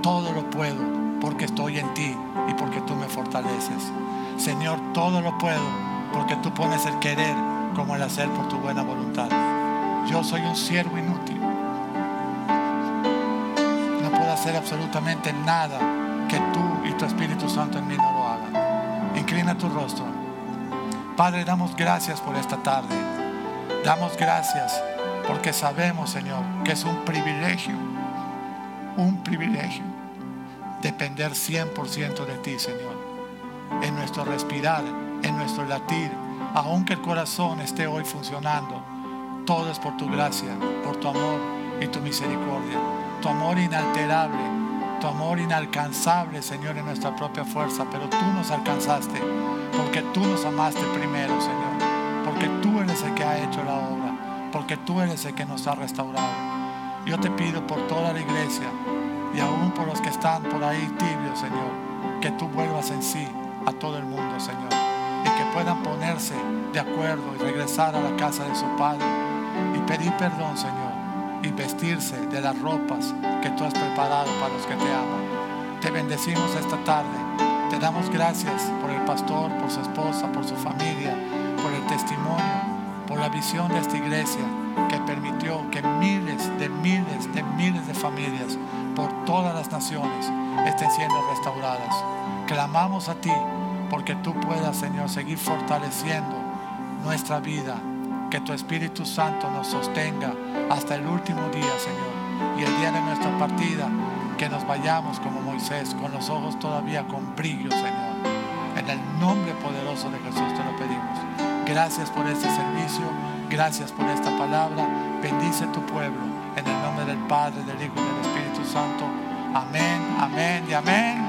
[0.00, 0.80] todo lo puedo
[1.20, 2.16] porque estoy en ti
[2.48, 3.90] y porque tú me fortaleces.
[4.36, 5.64] Señor, todo lo puedo
[6.12, 7.34] porque tú pones el querer
[7.74, 9.28] como el hacer por tu buena voluntad.
[10.08, 11.23] Yo soy un siervo inútil.
[14.44, 15.78] Hacer absolutamente nada
[16.28, 19.16] que tú y tu Espíritu Santo en mí no lo hagan.
[19.16, 20.04] Inclina tu rostro.
[21.16, 22.94] Padre, damos gracias por esta tarde.
[23.86, 24.82] Damos gracias
[25.26, 27.74] porque sabemos, Señor, que es un privilegio,
[28.98, 29.82] un privilegio
[30.82, 32.98] depender 100% de ti, Señor.
[33.82, 34.84] En nuestro respirar,
[35.22, 36.10] en nuestro latir,
[36.54, 38.84] aunque el corazón esté hoy funcionando,
[39.46, 41.40] todo es por tu gracia, por tu amor
[41.80, 42.93] y tu misericordia.
[43.24, 44.36] Tu amor inalterable,
[45.00, 49.18] tu amor inalcanzable, Señor, en nuestra propia fuerza, pero tú nos alcanzaste
[49.74, 54.50] porque tú nos amaste primero, Señor, porque tú eres el que ha hecho la obra,
[54.52, 56.34] porque tú eres el que nos ha restaurado.
[57.06, 58.68] Yo te pido por toda la iglesia
[59.34, 63.26] y aún por los que están por ahí tibios, Señor, que tú vuelvas en sí
[63.64, 64.68] a todo el mundo, Señor,
[65.24, 66.34] y que puedan ponerse
[66.74, 69.06] de acuerdo y regresar a la casa de su Padre
[69.74, 70.93] y pedir perdón, Señor,
[71.44, 75.80] y vestirse de las ropas que tú has preparado para los que te aman.
[75.80, 77.18] Te bendecimos esta tarde.
[77.70, 81.14] Te damos gracias por el pastor, por su esposa, por su familia,
[81.62, 82.54] por el testimonio,
[83.06, 84.42] por la visión de esta iglesia
[84.88, 88.58] que permitió que miles de miles de miles de familias
[88.96, 90.30] por todas las naciones
[90.66, 91.94] estén siendo restauradas.
[92.46, 93.32] Clamamos a ti
[93.90, 96.36] porque tú puedas, Señor, seguir fortaleciendo
[97.02, 97.76] nuestra vida,
[98.34, 100.32] que tu Espíritu Santo nos sostenga
[100.68, 102.58] hasta el último día, Señor.
[102.58, 103.88] Y el día de nuestra partida,
[104.36, 108.16] que nos vayamos como Moisés, con los ojos todavía con brillo, Señor.
[108.76, 111.16] En el nombre poderoso de Jesús te lo pedimos.
[111.64, 113.04] Gracias por este servicio,
[113.48, 114.84] gracias por esta palabra.
[115.22, 116.24] Bendice tu pueblo
[116.56, 119.04] en el nombre del Padre, del Hijo y del Espíritu Santo.
[119.54, 121.23] Amén, amén y amén.